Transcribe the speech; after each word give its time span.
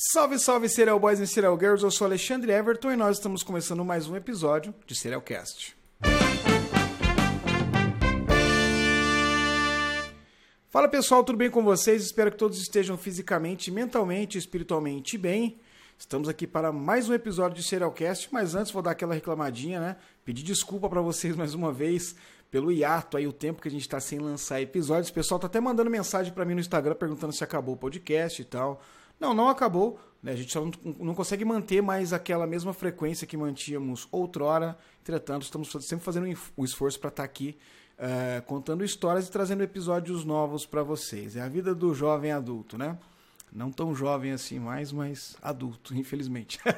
Salve, 0.00 0.38
salve, 0.38 0.68
Serial 0.68 1.00
Boys 1.00 1.18
e 1.18 1.26
Serial 1.26 1.58
Girls, 1.58 1.82
eu 1.82 1.90
sou 1.90 2.04
Alexandre 2.04 2.52
Everton 2.52 2.92
e 2.92 2.96
nós 2.96 3.16
estamos 3.16 3.42
começando 3.42 3.84
mais 3.84 4.06
um 4.06 4.14
episódio 4.14 4.72
de 4.86 4.94
Serialcast. 4.94 5.76
Fala 10.68 10.86
pessoal, 10.88 11.24
tudo 11.24 11.36
bem 11.36 11.50
com 11.50 11.64
vocês? 11.64 12.04
Espero 12.04 12.30
que 12.30 12.36
todos 12.36 12.60
estejam 12.60 12.96
fisicamente, 12.96 13.72
mentalmente 13.72 14.38
espiritualmente 14.38 15.18
bem. 15.18 15.58
Estamos 15.98 16.28
aqui 16.28 16.46
para 16.46 16.70
mais 16.70 17.08
um 17.08 17.12
episódio 17.12 17.56
de 17.56 17.64
Serialcast, 17.64 18.28
mas 18.30 18.54
antes 18.54 18.70
vou 18.70 18.80
dar 18.80 18.92
aquela 18.92 19.14
reclamadinha, 19.14 19.80
né? 19.80 19.96
Pedir 20.24 20.44
desculpa 20.44 20.88
para 20.88 21.00
vocês 21.00 21.34
mais 21.34 21.54
uma 21.54 21.72
vez 21.72 22.14
pelo 22.52 22.70
hiato 22.70 23.16
aí, 23.16 23.26
o 23.26 23.32
tempo 23.32 23.60
que 23.60 23.66
a 23.66 23.70
gente 23.70 23.80
está 23.80 23.98
sem 23.98 24.20
lançar 24.20 24.62
episódios. 24.62 25.08
O 25.08 25.12
pessoal 25.12 25.40
tá 25.40 25.48
até 25.48 25.58
mandando 25.58 25.90
mensagem 25.90 26.32
para 26.32 26.44
mim 26.44 26.54
no 26.54 26.60
Instagram 26.60 26.94
perguntando 26.94 27.32
se 27.32 27.42
acabou 27.42 27.74
o 27.74 27.76
podcast 27.76 28.40
e 28.40 28.44
tal. 28.44 28.80
Não, 29.18 29.34
não 29.34 29.48
acabou. 29.48 29.98
Né? 30.22 30.32
A 30.32 30.36
gente 30.36 30.52
só 30.52 30.64
não, 30.64 30.72
não, 30.98 31.14
consegue 31.14 31.44
manter 31.44 31.82
mais 31.82 32.12
aquela 32.12 32.46
mesma 32.46 32.72
frequência 32.72 33.26
que 33.26 33.36
mantínhamos 33.36 34.08
outrora. 34.10 34.78
Entretanto, 35.00 35.42
estamos 35.42 35.70
sempre 35.84 36.04
fazendo 36.04 36.26
o 36.56 36.64
esforço 36.64 36.98
para 36.98 37.08
estar 37.08 37.22
tá 37.22 37.26
aqui 37.26 37.56
uh, 37.98 38.42
contando 38.42 38.84
histórias 38.84 39.28
e 39.28 39.30
trazendo 39.30 39.62
episódios 39.62 40.24
novos 40.24 40.66
para 40.66 40.82
vocês. 40.82 41.36
É 41.36 41.40
a 41.40 41.48
vida 41.48 41.74
do 41.74 41.94
jovem 41.94 42.32
adulto, 42.32 42.78
né? 42.78 42.98
Não 43.52 43.70
tão 43.70 43.94
jovem 43.94 44.32
assim 44.32 44.58
mais, 44.58 44.92
mas 44.92 45.36
adulto, 45.40 45.94
infelizmente. 45.96 46.58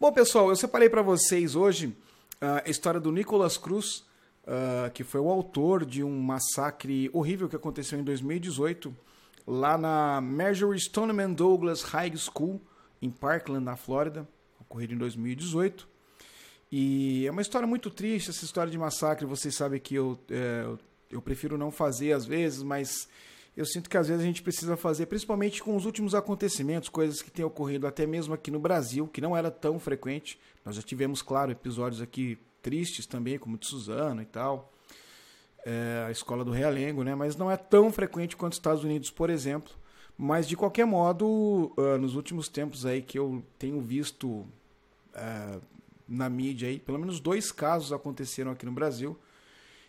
Bom, 0.00 0.10
pessoal, 0.12 0.48
eu 0.48 0.56
separei 0.56 0.88
para 0.88 1.02
vocês 1.02 1.54
hoje 1.54 1.94
ah, 2.40 2.62
a 2.66 2.70
história 2.70 2.98
do 2.98 3.12
Nicolas 3.12 3.56
Cruz, 3.56 4.04
uh, 4.44 4.90
que 4.92 5.04
foi 5.04 5.20
o 5.20 5.28
autor 5.28 5.84
de 5.84 6.02
um 6.02 6.20
massacre 6.20 7.08
horrível 7.12 7.48
que 7.48 7.54
aconteceu 7.54 8.00
em 8.00 8.02
2018 8.02 8.92
lá 9.46 9.76
na 9.76 10.20
Marjorie 10.20 10.78
Stoneman 10.78 11.32
Douglas 11.32 11.82
High 11.82 12.16
School, 12.16 12.60
em 13.00 13.10
Parkland, 13.10 13.64
na 13.64 13.76
Flórida, 13.76 14.28
ocorrido 14.60 14.94
em 14.94 14.98
2018. 14.98 15.88
E 16.70 17.26
é 17.26 17.30
uma 17.30 17.42
história 17.42 17.66
muito 17.66 17.90
triste, 17.90 18.30
essa 18.30 18.44
história 18.44 18.70
de 18.70 18.78
massacre. 18.78 19.26
Vocês 19.26 19.54
sabem 19.54 19.78
que 19.78 19.94
eu, 19.94 20.18
é, 20.30 20.66
eu 21.10 21.20
prefiro 21.20 21.58
não 21.58 21.70
fazer 21.70 22.12
às 22.12 22.24
vezes, 22.24 22.62
mas 22.62 23.08
eu 23.56 23.66
sinto 23.66 23.90
que 23.90 23.98
às 23.98 24.08
vezes 24.08 24.22
a 24.22 24.26
gente 24.26 24.42
precisa 24.42 24.76
fazer, 24.76 25.06
principalmente 25.06 25.62
com 25.62 25.76
os 25.76 25.84
últimos 25.84 26.14
acontecimentos, 26.14 26.88
coisas 26.88 27.20
que 27.20 27.30
têm 27.30 27.44
ocorrido 27.44 27.86
até 27.86 28.06
mesmo 28.06 28.32
aqui 28.32 28.50
no 28.50 28.58
Brasil, 28.58 29.06
que 29.06 29.20
não 29.20 29.36
era 29.36 29.50
tão 29.50 29.78
frequente. 29.78 30.40
Nós 30.64 30.76
já 30.76 30.82
tivemos, 30.82 31.20
claro, 31.20 31.52
episódios 31.52 32.00
aqui 32.00 32.38
tristes 32.62 33.04
também, 33.04 33.38
como 33.38 33.58
de 33.58 33.66
Suzano 33.66 34.22
e 34.22 34.26
tal 34.26 34.71
é, 35.64 36.04
a 36.06 36.10
escola 36.10 36.44
do 36.44 36.50
Realengo, 36.50 37.02
né? 37.04 37.14
mas 37.14 37.36
não 37.36 37.50
é 37.50 37.56
tão 37.56 37.92
frequente 37.92 38.36
quanto 38.36 38.52
os 38.52 38.58
Estados 38.58 38.84
Unidos, 38.84 39.10
por 39.10 39.30
exemplo. 39.30 39.72
Mas 40.16 40.46
de 40.46 40.56
qualquer 40.56 40.84
modo, 40.84 41.72
uh, 41.76 41.98
nos 41.98 42.14
últimos 42.14 42.48
tempos 42.48 42.84
aí 42.84 43.00
que 43.00 43.18
eu 43.18 43.42
tenho 43.58 43.80
visto 43.80 44.28
uh, 44.28 45.62
na 46.06 46.28
mídia 46.28 46.68
aí, 46.68 46.78
pelo 46.78 46.98
menos 46.98 47.18
dois 47.18 47.50
casos 47.50 47.92
aconteceram 47.92 48.50
aqui 48.50 48.66
no 48.66 48.72
Brasil. 48.72 49.18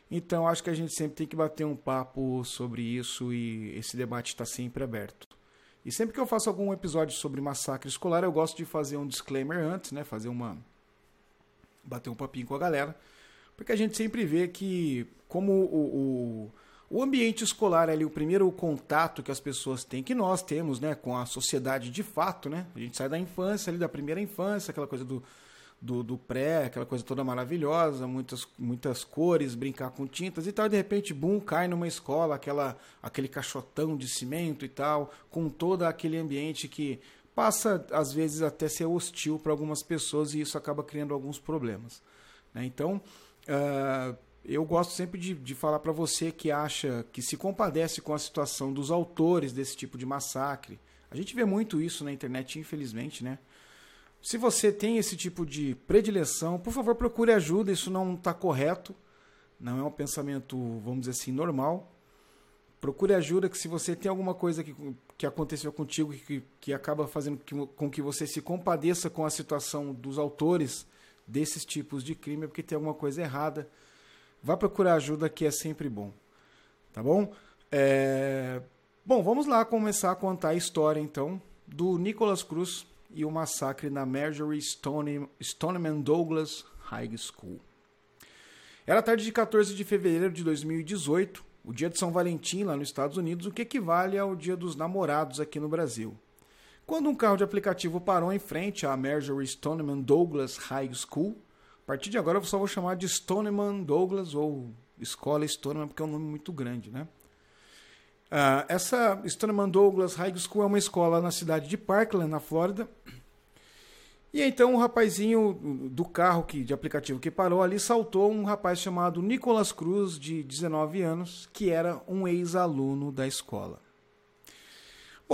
Então 0.10 0.48
acho 0.48 0.64
que 0.64 0.70
a 0.70 0.74
gente 0.74 0.94
sempre 0.94 1.16
tem 1.16 1.28
que 1.28 1.36
bater 1.36 1.66
um 1.66 1.76
papo 1.76 2.44
sobre 2.46 2.82
isso 2.82 3.34
e 3.34 3.76
esse 3.78 3.98
debate 3.98 4.30
está 4.30 4.46
sempre 4.46 4.84
aberto. 4.84 5.28
E 5.86 5.92
sempre 5.92 6.14
que 6.14 6.20
eu 6.20 6.26
faço 6.26 6.50
algum 6.50 6.72
episódio 6.72 7.16
sobre 7.16 7.42
massacre 7.42 7.90
escolar, 7.90 8.24
eu 8.24 8.32
gosto 8.32 8.56
de 8.56 8.64
fazer 8.64 8.96
um 8.96 9.06
disclaimer 9.06 9.58
antes, 9.60 9.92
né? 9.92 10.04
Fazer 10.06 10.30
uma 10.30 10.58
bater 11.84 12.10
um 12.10 12.16
papinho 12.16 12.48
com 12.48 12.56
a 12.56 12.60
galera 12.60 12.98
porque 13.56 13.72
a 13.72 13.76
gente 13.76 13.96
sempre 13.96 14.26
vê 14.26 14.48
que, 14.48 15.08
como 15.34 15.52
o, 15.52 16.52
o, 16.92 16.98
o 16.98 17.02
ambiente 17.02 17.44
escolar 17.44 17.90
é 17.90 17.94
ali, 17.94 18.06
o 18.06 18.10
primeiro 18.12 18.52
contato 18.52 19.24
que 19.24 19.32
as 19.32 19.40
pessoas 19.40 19.84
têm, 19.84 20.04
que 20.04 20.14
nós 20.14 20.44
temos 20.44 20.80
né, 20.80 20.94
com 20.94 21.18
a 21.18 21.26
sociedade 21.26 21.90
de 21.90 22.04
fato, 22.04 22.52
né? 22.52 22.68
A 22.76 22.78
gente 22.80 22.96
sai 22.96 23.10
da 23.10 23.18
infância, 23.18 23.72
ali 23.72 23.80
da 23.80 23.90
primeira 23.90 24.22
infância, 24.22 24.70
aquela 24.70 24.86
coisa 24.86 25.04
do, 25.04 25.24
do, 25.82 26.04
do, 26.04 26.20
pré, 26.20 26.66
aquela 26.66 26.86
coisa 26.86 27.04
toda 27.04 27.24
maravilhosa, 27.24 28.06
muitas, 28.06 28.48
muitas 28.60 29.04
cores, 29.04 29.56
brincar 29.56 29.90
com 29.90 30.06
tintas 30.06 30.46
e 30.46 30.52
tal, 30.52 30.68
e 30.68 30.70
de 30.70 30.78
repente, 30.78 31.16
bum, 31.16 31.40
cai 31.40 31.68
numa 31.68 31.88
escola, 31.88 32.36
aquela, 32.36 32.78
aquele 33.02 33.28
caixotão 33.28 33.98
de 33.98 34.08
cimento 34.08 34.64
e 34.64 34.70
tal, 34.70 35.12
com 35.32 35.50
todo 35.50 35.82
aquele 35.82 36.16
ambiente 36.16 36.68
que 36.68 37.02
passa, 37.34 37.84
às 37.92 38.14
vezes, 38.14 38.44
até 38.44 38.70
ser 38.70 38.86
hostil 38.86 39.40
para 39.40 39.52
algumas 39.52 39.82
pessoas 39.82 40.36
e 40.36 40.42
isso 40.42 40.60
acaba 40.60 40.84
criando 40.84 41.12
alguns 41.12 41.40
problemas. 41.40 42.04
Né? 42.54 42.66
Então, 42.66 43.02
Uh, 43.44 44.16
eu 44.46 44.66
gosto 44.66 44.92
sempre 44.92 45.20
de, 45.20 45.34
de 45.34 45.56
falar 45.56 45.80
para 45.80 45.92
você 45.92 46.32
que 46.32 46.52
acha 46.52 47.06
que 47.12 47.22
se 47.22 47.38
compadece 47.38 48.02
com 48.02 48.14
a 48.14 48.20
situação 48.20 48.74
dos 48.74 48.92
autores 48.92 49.54
desse 49.54 49.76
tipo 49.78 49.98
de 49.98 50.06
massacre. 50.06 50.80
A 51.10 51.16
gente 51.16 51.36
vê 51.36 51.46
muito 51.46 51.82
isso 51.82 52.04
na 52.04 52.12
internet, 52.12 52.60
infelizmente, 52.60 53.24
né? 53.24 53.40
Se 54.22 54.38
você 54.38 54.72
tem 54.72 54.98
esse 54.98 55.18
tipo 55.18 55.46
de 55.46 55.76
predileção, 55.86 56.58
por 56.58 56.72
favor, 56.72 56.96
procure 56.96 57.32
ajuda. 57.34 57.72
Isso 57.72 57.92
não 57.92 58.16
está 58.16 58.34
correto. 58.34 58.96
Não 59.60 59.80
é 59.80 59.84
um 59.84 59.92
pensamento, 59.92 60.58
vamos 60.80 61.02
dizer 61.02 61.12
assim, 61.12 61.32
normal. 61.32 61.92
Procure 62.80 63.14
ajuda 63.14 63.50
que 63.50 63.58
se 63.58 63.68
você 63.68 63.96
tem 63.96 64.10
alguma 64.10 64.34
coisa 64.34 64.64
que, 64.64 64.76
que 65.18 65.26
aconteceu 65.26 65.72
contigo 65.72 66.12
que, 66.14 66.44
que 66.60 66.74
acaba 66.74 67.08
fazendo 67.08 67.38
que, 67.38 67.54
com 67.68 67.90
que 67.90 68.02
você 68.02 68.26
se 68.26 68.42
compadeça 68.42 69.10
com 69.10 69.26
a 69.26 69.30
situação 69.30 69.94
dos 69.94 70.18
autores 70.18 70.86
desses 71.28 71.64
tipos 71.64 72.04
de 72.04 72.16
crime 72.16 72.44
é 72.44 72.48
porque 72.48 72.64
tem 72.64 72.76
alguma 72.76 72.94
coisa 72.94 73.22
errada. 73.22 73.70
Vá 74.44 74.58
procurar 74.58 74.96
ajuda 74.96 75.30
que 75.30 75.46
é 75.46 75.52
sempre 75.52 75.90
bom. 75.90 76.12
Tá 76.92 77.02
bom? 77.02 77.34
É... 77.72 78.62
Bom, 79.06 79.24
vamos 79.24 79.48
lá 79.48 79.64
começar 79.64 80.12
a 80.12 80.16
contar 80.16 80.50
a 80.50 80.56
história 80.56 81.00
então 81.00 81.42
do 81.66 81.98
Nicholas 81.98 82.44
Cruz 82.44 82.86
e 83.14 83.24
o 83.24 83.32
massacre 83.32 83.90
na 83.90 84.06
Marjorie 84.06 84.62
Stone... 84.62 85.28
Stoneman 85.42 86.02
Douglas 86.02 86.66
High 86.82 87.18
School. 87.18 87.60
Era 88.86 89.02
tarde 89.02 89.24
de 89.24 89.32
14 89.32 89.74
de 89.74 89.84
fevereiro 89.84 90.32
de 90.32 90.44
2018, 90.44 91.44
o 91.64 91.74
dia 91.74 91.90
de 91.90 91.98
São 91.98 92.12
Valentim 92.12 92.64
lá 92.64 92.76
nos 92.76 92.90
Estados 92.90 93.16
Unidos, 93.16 93.46
o 93.46 93.52
que 93.52 93.62
equivale 93.62 94.18
ao 94.18 94.36
dia 94.36 94.58
dos 94.58 94.76
namorados 94.76 95.40
aqui 95.40 95.60
no 95.60 95.70
Brasil 95.70 96.18
quando 96.86 97.10
um 97.10 97.16
carro 97.16 97.38
de 97.38 97.44
aplicativo 97.44 98.00
parou 98.00 98.32
em 98.32 98.40
frente 98.40 98.86
à 98.86 98.96
Marjorie 98.96 99.48
Stoneman 99.48 100.02
Douglas 100.02 100.58
High 100.58 100.94
School. 100.94 101.36
A 101.84 101.86
partir 101.86 102.10
de 102.10 102.18
agora 102.18 102.38
eu 102.38 102.44
só 102.44 102.58
vou 102.58 102.66
chamar 102.66 102.96
de 102.96 103.08
Stoneman 103.08 103.84
Douglas 103.84 104.34
ou 104.34 104.72
Escola 104.98 105.46
Stoneman, 105.46 105.88
porque 105.88 106.02
é 106.02 106.06
um 106.06 106.12
nome 106.12 106.26
muito 106.26 106.54
grande, 106.54 106.90
né? 106.90 107.06
Uh, 108.32 108.66
essa 108.70 109.22
Stoneman 109.26 109.70
Douglas 109.70 110.16
High 110.16 110.36
School 110.38 110.64
é 110.64 110.68
uma 110.68 110.78
escola 110.78 111.22
na 111.22 111.30
cidade 111.30 111.68
de 111.68 111.78
Parkland, 111.78 112.32
na 112.32 112.40
Flórida. 112.40 112.90
E 114.34 114.42
então 114.42 114.74
o 114.74 114.80
rapazinho 114.80 115.90
do 115.92 116.06
carro 116.06 116.44
que, 116.44 116.64
de 116.64 116.74
aplicativo 116.74 117.20
que 117.20 117.30
parou 117.30 117.62
ali 117.62 117.80
saltou 117.80 118.32
um 118.32 118.46
rapaz 118.46 118.80
chamado 118.80 119.22
Nicolas 119.22 119.72
Cruz, 119.72 120.18
de 120.18 120.42
19 120.42 121.02
anos, 121.02 121.48
que 121.52 121.70
era 121.70 122.02
um 122.08 122.28
ex-aluno 122.28 123.12
da 123.12 123.28
escola. 123.28 123.83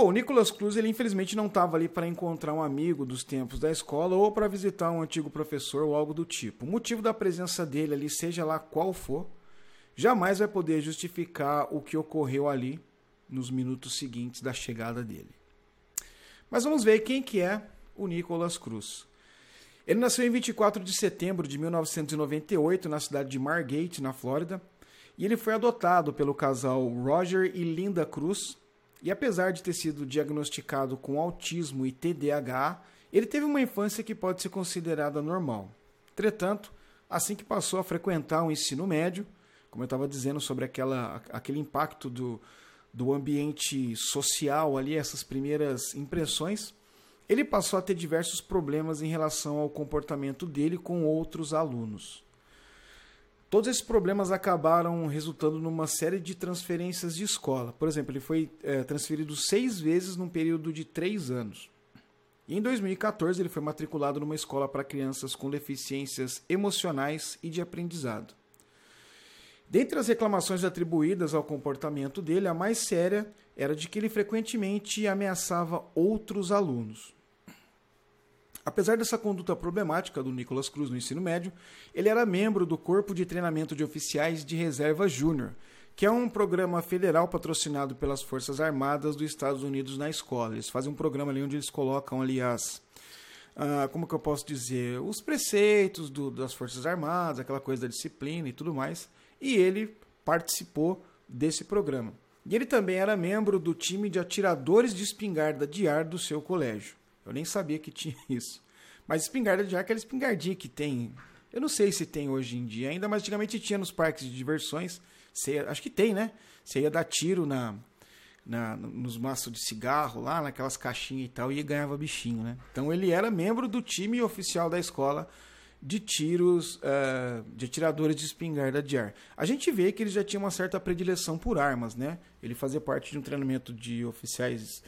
Bom, 0.00 0.08
o 0.08 0.12
Nicolas 0.12 0.50
Cruz, 0.50 0.78
ele 0.78 0.88
infelizmente 0.88 1.36
não 1.36 1.44
estava 1.44 1.76
ali 1.76 1.86
para 1.86 2.06
encontrar 2.06 2.54
um 2.54 2.62
amigo 2.62 3.04
dos 3.04 3.22
tempos 3.22 3.58
da 3.58 3.70
escola 3.70 4.16
ou 4.16 4.32
para 4.32 4.48
visitar 4.48 4.90
um 4.90 5.02
antigo 5.02 5.28
professor 5.28 5.82
ou 5.82 5.94
algo 5.94 6.14
do 6.14 6.24
tipo. 6.24 6.64
O 6.64 6.68
motivo 6.70 7.02
da 7.02 7.12
presença 7.12 7.66
dele 7.66 7.92
ali, 7.92 8.08
seja 8.08 8.42
lá 8.42 8.58
qual 8.58 8.94
for, 8.94 9.26
jamais 9.94 10.38
vai 10.38 10.48
poder 10.48 10.80
justificar 10.80 11.68
o 11.70 11.82
que 11.82 11.98
ocorreu 11.98 12.48
ali 12.48 12.80
nos 13.28 13.50
minutos 13.50 13.98
seguintes 13.98 14.40
da 14.40 14.54
chegada 14.54 15.04
dele. 15.04 15.34
Mas 16.50 16.64
vamos 16.64 16.82
ver 16.82 17.00
quem 17.00 17.22
que 17.22 17.42
é 17.42 17.62
o 17.94 18.06
Nicolas 18.06 18.56
Cruz. 18.56 19.06
Ele 19.86 20.00
nasceu 20.00 20.26
em 20.26 20.30
24 20.30 20.82
de 20.82 20.96
setembro 20.96 21.46
de 21.46 21.58
1998 21.58 22.88
na 22.88 23.00
cidade 23.00 23.28
de 23.28 23.38
Margate, 23.38 24.00
na 24.00 24.14
Flórida, 24.14 24.62
e 25.18 25.26
ele 25.26 25.36
foi 25.36 25.52
adotado 25.52 26.10
pelo 26.10 26.34
casal 26.34 26.88
Roger 26.88 27.52
e 27.54 27.62
Linda 27.64 28.06
Cruz 28.06 28.58
e 29.02 29.10
apesar 29.10 29.52
de 29.52 29.62
ter 29.62 29.72
sido 29.72 30.04
diagnosticado 30.04 30.96
com 30.96 31.20
autismo 31.20 31.86
e 31.86 31.92
TDAH, 31.92 32.82
ele 33.12 33.26
teve 33.26 33.44
uma 33.44 33.60
infância 33.60 34.04
que 34.04 34.14
pode 34.14 34.42
ser 34.42 34.50
considerada 34.50 35.22
normal. 35.22 35.74
Entretanto, 36.12 36.72
assim 37.08 37.34
que 37.34 37.44
passou 37.44 37.80
a 37.80 37.84
frequentar 37.84 38.44
o 38.44 38.50
ensino 38.50 38.86
médio, 38.86 39.26
como 39.70 39.82
eu 39.82 39.86
estava 39.86 40.06
dizendo 40.06 40.40
sobre 40.40 40.64
aquela, 40.64 41.22
aquele 41.30 41.58
impacto 41.58 42.10
do, 42.10 42.40
do 42.92 43.12
ambiente 43.12 43.94
social 43.96 44.76
ali, 44.76 44.96
essas 44.96 45.22
primeiras 45.22 45.94
impressões, 45.94 46.74
ele 47.28 47.44
passou 47.44 47.78
a 47.78 47.82
ter 47.82 47.94
diversos 47.94 48.40
problemas 48.40 49.00
em 49.02 49.08
relação 49.08 49.58
ao 49.58 49.70
comportamento 49.70 50.44
dele 50.44 50.76
com 50.76 51.04
outros 51.04 51.54
alunos. 51.54 52.24
Todos 53.50 53.68
esses 53.68 53.82
problemas 53.82 54.30
acabaram 54.30 55.08
resultando 55.08 55.58
numa 55.58 55.88
série 55.88 56.20
de 56.20 56.36
transferências 56.36 57.16
de 57.16 57.24
escola. 57.24 57.72
Por 57.72 57.88
exemplo, 57.88 58.12
ele 58.12 58.20
foi 58.20 58.48
é, 58.62 58.84
transferido 58.84 59.34
seis 59.34 59.80
vezes 59.80 60.16
num 60.16 60.28
período 60.28 60.72
de 60.72 60.84
três 60.84 61.32
anos. 61.32 61.68
E 62.46 62.56
em 62.56 62.62
2014, 62.62 63.42
ele 63.42 63.48
foi 63.48 63.60
matriculado 63.60 64.20
numa 64.20 64.36
escola 64.36 64.68
para 64.68 64.84
crianças 64.84 65.34
com 65.34 65.50
deficiências 65.50 66.44
emocionais 66.48 67.40
e 67.42 67.50
de 67.50 67.60
aprendizado. 67.60 68.34
Dentre 69.68 69.98
as 69.98 70.06
reclamações 70.06 70.62
atribuídas 70.62 71.34
ao 71.34 71.42
comportamento 71.42 72.22
dele, 72.22 72.46
a 72.46 72.54
mais 72.54 72.78
séria 72.78 73.32
era 73.56 73.74
de 73.74 73.88
que 73.88 73.98
ele 73.98 74.08
frequentemente 74.08 75.08
ameaçava 75.08 75.84
outros 75.92 76.52
alunos. 76.52 77.14
Apesar 78.64 78.96
dessa 78.96 79.16
conduta 79.16 79.56
problemática 79.56 80.22
do 80.22 80.30
Nicolas 80.30 80.68
Cruz 80.68 80.90
no 80.90 80.96
ensino 80.96 81.20
médio, 81.20 81.52
ele 81.94 82.08
era 82.08 82.26
membro 82.26 82.66
do 82.66 82.76
Corpo 82.76 83.14
de 83.14 83.24
Treinamento 83.24 83.74
de 83.74 83.82
Oficiais 83.82 84.44
de 84.44 84.54
Reserva 84.54 85.08
Júnior, 85.08 85.52
que 85.96 86.04
é 86.04 86.10
um 86.10 86.28
programa 86.28 86.82
federal 86.82 87.26
patrocinado 87.26 87.94
pelas 87.94 88.22
Forças 88.22 88.60
Armadas 88.60 89.16
dos 89.16 89.30
Estados 89.30 89.62
Unidos 89.62 89.96
na 89.96 90.10
escola. 90.10 90.54
Eles 90.54 90.68
fazem 90.68 90.92
um 90.92 90.94
programa 90.94 91.32
ali 91.32 91.42
onde 91.42 91.56
eles 91.56 91.70
colocam 91.70 92.20
ali 92.20 92.40
as. 92.40 92.82
Uh, 93.56 93.88
como 93.90 94.06
que 94.06 94.14
eu 94.14 94.18
posso 94.18 94.46
dizer? 94.46 95.00
Os 95.00 95.20
preceitos 95.20 96.08
do, 96.08 96.30
das 96.30 96.54
Forças 96.54 96.86
Armadas, 96.86 97.40
aquela 97.40 97.60
coisa 97.60 97.82
da 97.82 97.88
disciplina 97.88 98.48
e 98.48 98.52
tudo 98.52 98.74
mais. 98.74 99.08
E 99.40 99.56
ele 99.56 99.96
participou 100.24 101.02
desse 101.28 101.64
programa. 101.64 102.12
E 102.44 102.54
ele 102.54 102.66
também 102.66 102.96
era 102.96 103.16
membro 103.16 103.58
do 103.58 103.74
time 103.74 104.08
de 104.08 104.18
atiradores 104.18 104.94
de 104.94 105.02
espingarda 105.02 105.66
de 105.66 105.88
ar 105.88 106.04
do 106.04 106.18
seu 106.18 106.40
colégio. 106.40 106.99
Eu 107.24 107.32
nem 107.32 107.44
sabia 107.44 107.78
que 107.78 107.90
tinha 107.90 108.16
isso. 108.28 108.62
Mas 109.06 109.22
espingarda 109.22 109.64
de 109.64 109.74
ar 109.74 109.80
é 109.80 109.82
aquela 109.82 109.98
espingardinha 109.98 110.54
que 110.54 110.68
tem. 110.68 111.14
Eu 111.52 111.60
não 111.60 111.68
sei 111.68 111.90
se 111.90 112.06
tem 112.06 112.28
hoje 112.28 112.56
em 112.56 112.64
dia 112.64 112.90
ainda, 112.90 113.08
mas 113.08 113.22
antigamente 113.22 113.58
tinha 113.58 113.78
nos 113.78 113.90
parques 113.90 114.24
de 114.24 114.36
diversões. 114.36 115.00
Você, 115.32 115.58
acho 115.58 115.82
que 115.82 115.90
tem, 115.90 116.14
né? 116.14 116.32
Você 116.64 116.80
ia 116.80 116.90
dar 116.90 117.04
tiro 117.04 117.44
na, 117.44 117.74
na, 118.46 118.76
nos 118.76 119.18
maços 119.18 119.52
de 119.52 119.58
cigarro 119.58 120.20
lá, 120.20 120.40
naquelas 120.40 120.76
caixinhas 120.76 121.26
e 121.26 121.28
tal, 121.28 121.50
e 121.50 121.62
ganhava 121.62 121.96
bichinho, 121.96 122.42
né? 122.42 122.56
Então 122.72 122.92
ele 122.92 123.10
era 123.10 123.30
membro 123.30 123.66
do 123.66 123.82
time 123.82 124.22
oficial 124.22 124.70
da 124.70 124.78
escola 124.78 125.28
de 125.82 125.98
tiros, 125.98 126.76
uh, 126.76 127.42
de 127.54 127.64
atiradores 127.64 128.14
de 128.14 128.26
espingarda 128.26 128.82
de 128.82 128.98
ar. 128.98 129.14
A 129.36 129.46
gente 129.46 129.70
vê 129.70 129.90
que 129.90 130.02
ele 130.02 130.10
já 130.10 130.22
tinha 130.22 130.38
uma 130.38 130.50
certa 130.50 130.78
predileção 130.78 131.38
por 131.38 131.58
armas, 131.58 131.94
né? 131.94 132.18
Ele 132.42 132.54
fazia 132.54 132.80
parte 132.80 133.12
de 133.12 133.18
um 133.18 133.22
treinamento 133.22 133.72
de 133.72 134.04
oficiais 134.04 134.82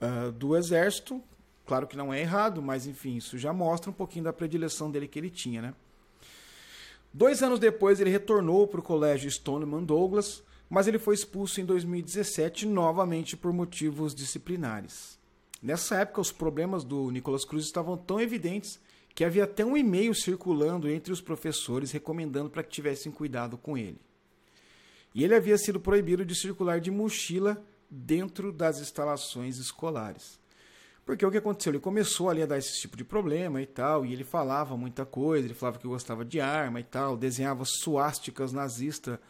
uh, 0.00 0.30
do 0.30 0.56
exército, 0.56 1.22
Claro 1.66 1.86
que 1.86 1.96
não 1.96 2.14
é 2.14 2.20
errado, 2.20 2.62
mas 2.62 2.86
enfim, 2.86 3.16
isso 3.16 3.36
já 3.36 3.52
mostra 3.52 3.90
um 3.90 3.94
pouquinho 3.94 4.24
da 4.24 4.32
predileção 4.32 4.90
dele 4.90 5.08
que 5.08 5.18
ele 5.18 5.28
tinha, 5.28 5.60
né? 5.60 5.74
Dois 7.12 7.42
anos 7.42 7.58
depois, 7.58 8.00
ele 8.00 8.10
retornou 8.10 8.68
para 8.68 8.78
o 8.78 8.82
colégio 8.82 9.30
Stoneman 9.30 9.82
Douglas, 9.82 10.44
mas 10.68 10.86
ele 10.86 10.98
foi 10.98 11.14
expulso 11.14 11.60
em 11.60 11.64
2017 11.64 12.66
novamente 12.66 13.36
por 13.36 13.52
motivos 13.52 14.14
disciplinares. 14.14 15.18
Nessa 15.62 15.96
época, 15.96 16.20
os 16.20 16.30
problemas 16.30 16.84
do 16.84 17.10
Nicolas 17.10 17.44
Cruz 17.44 17.64
estavam 17.64 17.96
tão 17.96 18.20
evidentes 18.20 18.78
que 19.14 19.24
havia 19.24 19.44
até 19.44 19.64
um 19.64 19.76
e-mail 19.76 20.14
circulando 20.14 20.88
entre 20.88 21.12
os 21.12 21.22
professores 21.22 21.90
recomendando 21.90 22.50
para 22.50 22.62
que 22.62 22.70
tivessem 22.70 23.10
cuidado 23.10 23.56
com 23.56 23.76
ele. 23.76 23.98
E 25.14 25.24
ele 25.24 25.34
havia 25.34 25.56
sido 25.56 25.80
proibido 25.80 26.24
de 26.24 26.34
circular 26.34 26.78
de 26.80 26.90
mochila 26.90 27.64
dentro 27.90 28.52
das 28.52 28.78
instalações 28.78 29.56
escolares. 29.56 30.38
Porque 31.06 31.24
o 31.24 31.30
que 31.30 31.38
aconteceu? 31.38 31.70
Ele 31.70 31.78
começou 31.78 32.28
ali 32.28 32.42
a 32.42 32.46
dar 32.46 32.58
esse 32.58 32.80
tipo 32.80 32.96
de 32.96 33.04
problema 33.04 33.62
e 33.62 33.66
tal, 33.66 34.04
e 34.04 34.12
ele 34.12 34.24
falava 34.24 34.76
muita 34.76 35.06
coisa, 35.06 35.46
ele 35.46 35.54
falava 35.54 35.78
que 35.78 35.86
gostava 35.86 36.24
de 36.24 36.40
arma 36.40 36.80
e 36.80 36.82
tal, 36.82 37.16
desenhava 37.16 37.62
suásticas 37.64 38.52
nazista, 38.52 39.20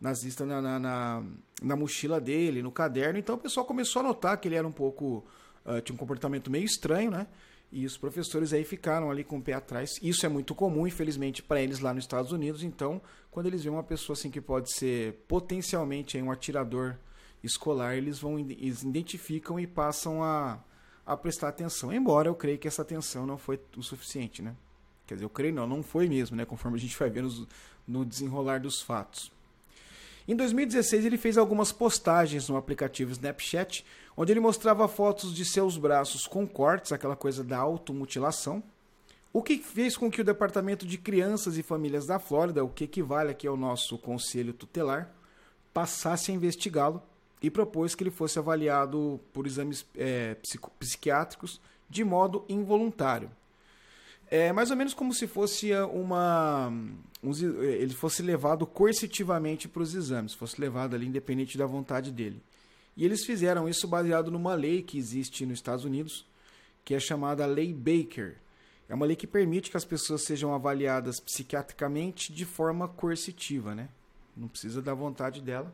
nazista 0.00 0.46
na, 0.46 0.62
na, 0.62 0.78
na, 0.78 1.22
na 1.62 1.76
mochila 1.76 2.18
dele, 2.18 2.62
no 2.62 2.72
caderno. 2.72 3.18
Então 3.18 3.34
o 3.34 3.38
pessoal 3.38 3.66
começou 3.66 4.00
a 4.00 4.02
notar 4.04 4.40
que 4.40 4.48
ele 4.48 4.54
era 4.54 4.66
um 4.66 4.72
pouco. 4.72 5.26
Uh, 5.62 5.80
tinha 5.82 5.94
um 5.94 5.98
comportamento 5.98 6.50
meio 6.50 6.64
estranho, 6.64 7.10
né? 7.10 7.26
E 7.70 7.84
os 7.84 7.98
professores 7.98 8.54
aí 8.54 8.64
ficaram 8.64 9.10
ali 9.10 9.22
com 9.22 9.36
o 9.36 9.42
pé 9.42 9.52
atrás. 9.52 9.98
Isso 10.00 10.24
é 10.24 10.28
muito 10.30 10.54
comum, 10.54 10.86
infelizmente, 10.86 11.42
para 11.42 11.60
eles 11.60 11.80
lá 11.80 11.92
nos 11.92 12.04
Estados 12.04 12.32
Unidos. 12.32 12.62
Então, 12.62 13.02
quando 13.30 13.46
eles 13.46 13.62
veem 13.62 13.74
uma 13.74 13.82
pessoa 13.82 14.14
assim 14.14 14.30
que 14.30 14.40
pode 14.40 14.72
ser 14.72 15.24
potencialmente 15.28 16.16
um 16.22 16.30
atirador 16.30 16.96
escolar, 17.42 17.94
eles 17.94 18.20
vão 18.20 18.38
eles 18.38 18.82
identificam 18.82 19.60
e 19.60 19.66
passam 19.66 20.22
a 20.24 20.64
a 21.06 21.16
prestar 21.16 21.48
atenção. 21.48 21.92
Embora 21.92 22.28
eu 22.28 22.34
creia 22.34 22.58
que 22.58 22.66
essa 22.66 22.82
atenção 22.82 23.24
não 23.24 23.38
foi 23.38 23.60
o 23.76 23.82
suficiente, 23.82 24.42
né? 24.42 24.54
Quer 25.06 25.14
dizer, 25.14 25.24
eu 25.24 25.30
creio 25.30 25.54
não, 25.54 25.66
não 25.66 25.82
foi 25.82 26.08
mesmo, 26.08 26.36
né? 26.36 26.44
Conforme 26.44 26.76
a 26.76 26.80
gente 26.80 26.98
vai 26.98 27.08
ver 27.08 27.22
no, 27.22 27.46
no 27.86 28.04
desenrolar 28.04 28.58
dos 28.58 28.82
fatos. 28.82 29.30
Em 30.26 30.34
2016, 30.34 31.04
ele 31.04 31.16
fez 31.16 31.38
algumas 31.38 31.70
postagens 31.70 32.48
no 32.48 32.56
aplicativo 32.56 33.12
Snapchat, 33.12 33.86
onde 34.16 34.32
ele 34.32 34.40
mostrava 34.40 34.88
fotos 34.88 35.32
de 35.32 35.44
seus 35.44 35.78
braços 35.78 36.26
com 36.26 36.44
cortes, 36.44 36.90
aquela 36.90 37.14
coisa 37.14 37.44
da 37.44 37.58
automutilação, 37.58 38.60
o 39.32 39.40
que 39.40 39.58
fez 39.58 39.96
com 39.96 40.10
que 40.10 40.20
o 40.20 40.24
Departamento 40.24 40.84
de 40.84 40.98
Crianças 40.98 41.56
e 41.56 41.62
Famílias 41.62 42.06
da 42.06 42.18
Flórida, 42.18 42.64
o 42.64 42.68
que 42.68 42.84
equivale 42.84 43.30
aqui 43.30 43.46
ao 43.46 43.56
nosso 43.56 43.96
conselho 43.98 44.52
tutelar, 44.52 45.14
passasse 45.72 46.32
a 46.32 46.34
investigá-lo 46.34 47.00
e 47.46 47.50
propôs 47.50 47.94
que 47.94 48.02
ele 48.02 48.10
fosse 48.10 48.40
avaliado 48.40 49.20
por 49.32 49.46
exames 49.46 49.86
é, 49.94 50.36
psiquiátricos 50.80 51.60
de 51.88 52.02
modo 52.02 52.44
involuntário. 52.48 53.30
É 54.28 54.52
mais 54.52 54.72
ou 54.72 54.76
menos 54.76 54.92
como 54.92 55.14
se 55.14 55.28
fosse 55.28 55.70
uma. 55.92 56.68
Um, 57.22 57.32
ele 57.62 57.94
fosse 57.94 58.20
levado 58.20 58.66
coercitivamente 58.66 59.68
para 59.68 59.80
os 59.80 59.94
exames, 59.94 60.34
fosse 60.34 60.60
levado 60.60 60.96
ali 60.96 61.06
independente 61.06 61.56
da 61.56 61.66
vontade 61.66 62.10
dele. 62.10 62.42
E 62.96 63.04
eles 63.04 63.24
fizeram 63.24 63.68
isso 63.68 63.86
baseado 63.86 64.28
numa 64.28 64.54
lei 64.54 64.82
que 64.82 64.98
existe 64.98 65.46
nos 65.46 65.58
Estados 65.58 65.84
Unidos, 65.84 66.26
que 66.84 66.96
é 66.96 66.98
chamada 66.98 67.46
Lei 67.46 67.72
Baker. 67.72 68.38
É 68.88 68.94
uma 68.96 69.06
lei 69.06 69.14
que 69.14 69.26
permite 69.26 69.70
que 69.70 69.76
as 69.76 69.84
pessoas 69.84 70.24
sejam 70.24 70.52
avaliadas 70.52 71.20
psiquiatricamente 71.20 72.32
de 72.32 72.44
forma 72.44 72.88
coercitiva, 72.88 73.72
né? 73.72 73.88
Não 74.36 74.48
precisa 74.48 74.82
da 74.82 74.94
vontade 74.94 75.40
dela 75.40 75.72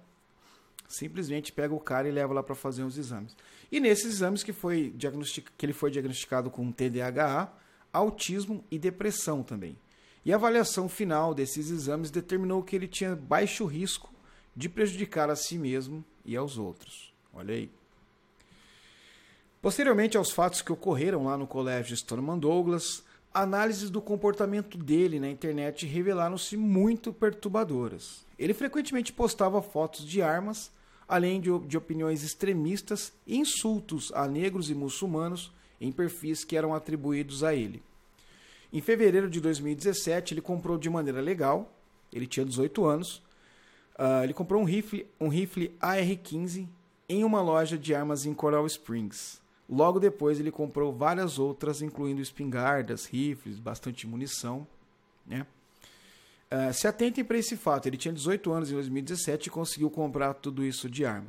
simplesmente 0.97 1.53
pega 1.53 1.75
o 1.75 1.81
cara 1.81 2.09
e 2.09 2.12
leva 2.12 2.35
lá 2.35 2.43
para 2.43 2.55
fazer 2.55 2.83
uns 2.83 2.97
exames. 2.97 3.37
E 3.71 3.81
nesses 3.81 4.15
exames 4.15 4.43
que, 4.43 4.53
foi 4.53 4.94
que 5.56 5.67
ele 5.67 5.73
foi 5.73 5.91
diagnosticado 5.91 6.50
com 6.50 6.71
TDAH, 6.71 7.53
autismo 7.93 8.65
e 8.71 8.79
depressão 8.79 9.43
também. 9.43 9.77
E 10.25 10.33
a 10.33 10.37
avaliação 10.37 10.89
final 10.89 11.35
desses 11.35 11.71
exames 11.71 12.11
determinou 12.11 12.62
que 12.62 12.77
ele 12.77 12.87
tinha 12.87 13.17
baixo 13.17 13.65
risco 13.65 14.12
de 14.55 14.69
prejudicar 14.69 15.31
a 15.31 15.37
si 15.37 15.59
mesmo 15.59 16.05
e 16.25 16.37
aos 16.37 16.59
outros. 16.59 17.12
Olha 17.33 17.55
aí. 17.55 17.71
Posteriormente 19.61 20.17
aos 20.17 20.31
fatos 20.31 20.61
que 20.61 20.73
ocorreram 20.73 21.25
lá 21.25 21.37
no 21.37 21.47
colégio 21.47 21.97
Stoneman 21.97 22.39
Douglas, 22.39 23.05
análises 23.33 23.91
do 23.91 24.03
comportamento 24.03 24.77
dele 24.77 25.19
na 25.19 25.29
internet 25.29 25.87
revelaram-se 25.87 26.56
muito 26.56 27.12
perturbadoras. 27.12 28.27
Ele 28.39 28.53
frequentemente 28.53 29.12
postava 29.12 29.62
fotos 29.62 30.05
de 30.05 30.21
armas 30.21 30.71
além 31.08 31.40
de, 31.40 31.50
de 31.60 31.76
opiniões 31.76 32.22
extremistas 32.22 33.12
e 33.26 33.37
insultos 33.37 34.12
a 34.14 34.26
negros 34.26 34.70
e 34.70 34.75
muçulmanos 34.75 35.52
em 35.81 35.90
perfis 35.90 36.44
que 36.44 36.56
eram 36.56 36.75
atribuídos 36.75 37.43
a 37.43 37.55
ele. 37.55 37.82
Em 38.72 38.81
fevereiro 38.81 39.29
de 39.29 39.41
2017, 39.41 40.34
ele 40.34 40.41
comprou 40.41 40.79
de 40.79 40.88
maneira 40.88 41.20
legal, 41.20 41.70
ele 42.12 42.27
tinha 42.27 42.46
18 42.46 42.84
anos, 42.84 43.17
uh, 43.98 44.22
ele 44.22 44.32
comprou 44.32 44.62
um 44.62 44.65
rifle, 44.65 45.06
um 45.20 45.29
rifle 45.29 45.77
AR-15 45.81 46.67
em 47.08 47.24
uma 47.24 47.43
loja 47.43 47.77
de 47.77 47.94
armas 47.94 48.24
em 48.24 48.32
Coral 48.32 48.67
Springs. 48.67 49.43
Logo 49.69 49.98
depois, 50.00 50.38
ele 50.41 50.50
comprou 50.50 50.93
várias 50.93 51.38
outras, 51.38 51.82
incluindo 51.82 52.20
espingardas, 52.20 53.06
rifles, 53.06 53.58
bastante 53.58 54.06
munição. 54.06 54.67
Né? 55.27 55.46
Uh, 56.53 56.71
se 56.75 56.87
atentem 56.87 57.25
para 57.25 57.39
esse 57.39 57.56
fato, 57.56 57.87
ele 57.87 57.97
tinha 57.97 58.13
18 58.13 58.53
anos 58.53 58.71
em 58.71 58.75
2017 58.75 59.47
e 59.47 59.51
conseguiu 59.51 59.89
comprar 59.89 60.35
tudo 60.35 60.63
isso 60.63 60.87
de 60.91 61.03
arma. 61.03 61.29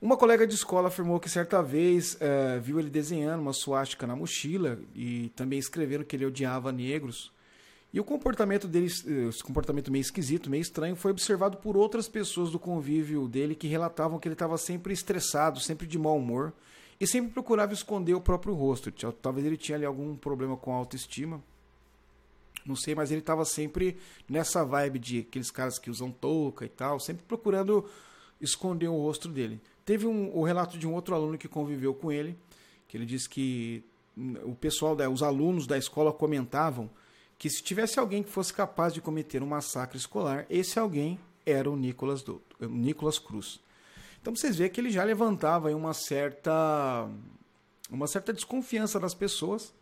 Uma 0.00 0.16
colega 0.16 0.46
de 0.46 0.54
escola 0.54 0.88
afirmou 0.88 1.20
que 1.20 1.28
certa 1.28 1.62
vez 1.62 2.14
uh, 2.14 2.58
viu 2.62 2.80
ele 2.80 2.88
desenhando 2.88 3.40
uma 3.40 3.52
suástica 3.52 4.06
na 4.06 4.16
mochila 4.16 4.78
e 4.96 5.30
também 5.36 5.58
escrevendo 5.58 6.06
que 6.06 6.16
ele 6.16 6.24
odiava 6.24 6.72
negros. 6.72 7.30
E 7.92 8.00
o 8.00 8.04
comportamento 8.04 8.66
dele, 8.66 8.90
eh, 9.06 9.28
esse 9.28 9.44
comportamento 9.44 9.92
meio 9.92 10.00
esquisito, 10.00 10.48
meio 10.48 10.62
estranho, 10.62 10.96
foi 10.96 11.10
observado 11.10 11.58
por 11.58 11.76
outras 11.76 12.08
pessoas 12.08 12.50
do 12.50 12.58
convívio 12.58 13.28
dele 13.28 13.54
que 13.54 13.68
relatavam 13.68 14.18
que 14.18 14.26
ele 14.26 14.34
estava 14.34 14.56
sempre 14.56 14.94
estressado, 14.94 15.60
sempre 15.60 15.86
de 15.86 15.98
mau 15.98 16.16
humor 16.16 16.54
e 16.98 17.06
sempre 17.06 17.30
procurava 17.30 17.74
esconder 17.74 18.14
o 18.14 18.20
próprio 18.20 18.54
rosto. 18.54 18.90
Talvez 19.20 19.46
ele 19.46 19.58
tinha 19.58 19.76
ali 19.76 19.84
algum 19.84 20.16
problema 20.16 20.56
com 20.56 20.72
autoestima. 20.72 21.42
Não 22.64 22.76
sei, 22.76 22.94
mas 22.94 23.10
ele 23.10 23.20
estava 23.20 23.44
sempre 23.44 23.96
nessa 24.28 24.64
vibe 24.64 24.98
de 24.98 25.18
aqueles 25.20 25.50
caras 25.50 25.78
que 25.78 25.90
usam 25.90 26.10
touca 26.10 26.64
e 26.64 26.68
tal, 26.68 27.00
sempre 27.00 27.24
procurando 27.26 27.88
esconder 28.40 28.88
o 28.88 28.96
rosto 28.96 29.28
dele. 29.28 29.60
Teve 29.84 30.06
um, 30.06 30.36
o 30.36 30.44
relato 30.44 30.78
de 30.78 30.86
um 30.86 30.94
outro 30.94 31.14
aluno 31.14 31.36
que 31.36 31.48
conviveu 31.48 31.92
com 31.94 32.12
ele, 32.12 32.36
que 32.86 32.96
ele 32.96 33.06
disse 33.06 33.28
que 33.28 33.84
o 34.44 34.54
pessoal, 34.54 34.96
os 35.12 35.22
alunos 35.22 35.66
da 35.66 35.78
escola 35.78 36.12
comentavam 36.12 36.90
que 37.38 37.50
se 37.50 37.62
tivesse 37.62 37.98
alguém 37.98 38.22
que 38.22 38.30
fosse 38.30 38.52
capaz 38.54 38.94
de 38.94 39.00
cometer 39.00 39.42
um 39.42 39.46
massacre 39.46 39.98
escolar, 39.98 40.46
esse 40.48 40.78
alguém 40.78 41.18
era 41.44 41.68
o 41.68 41.76
Nicolas, 41.76 42.22
do, 42.22 42.40
o 42.60 42.66
Nicolas 42.66 43.18
Cruz. 43.18 43.58
Então 44.20 44.34
vocês 44.36 44.56
veem 44.56 44.70
que 44.70 44.80
ele 44.80 44.90
já 44.90 45.02
levantava 45.02 45.74
uma 45.74 45.92
certa 45.92 47.08
uma 47.90 48.06
certa 48.06 48.32
desconfiança 48.32 49.00
das 49.00 49.12
pessoas 49.12 49.74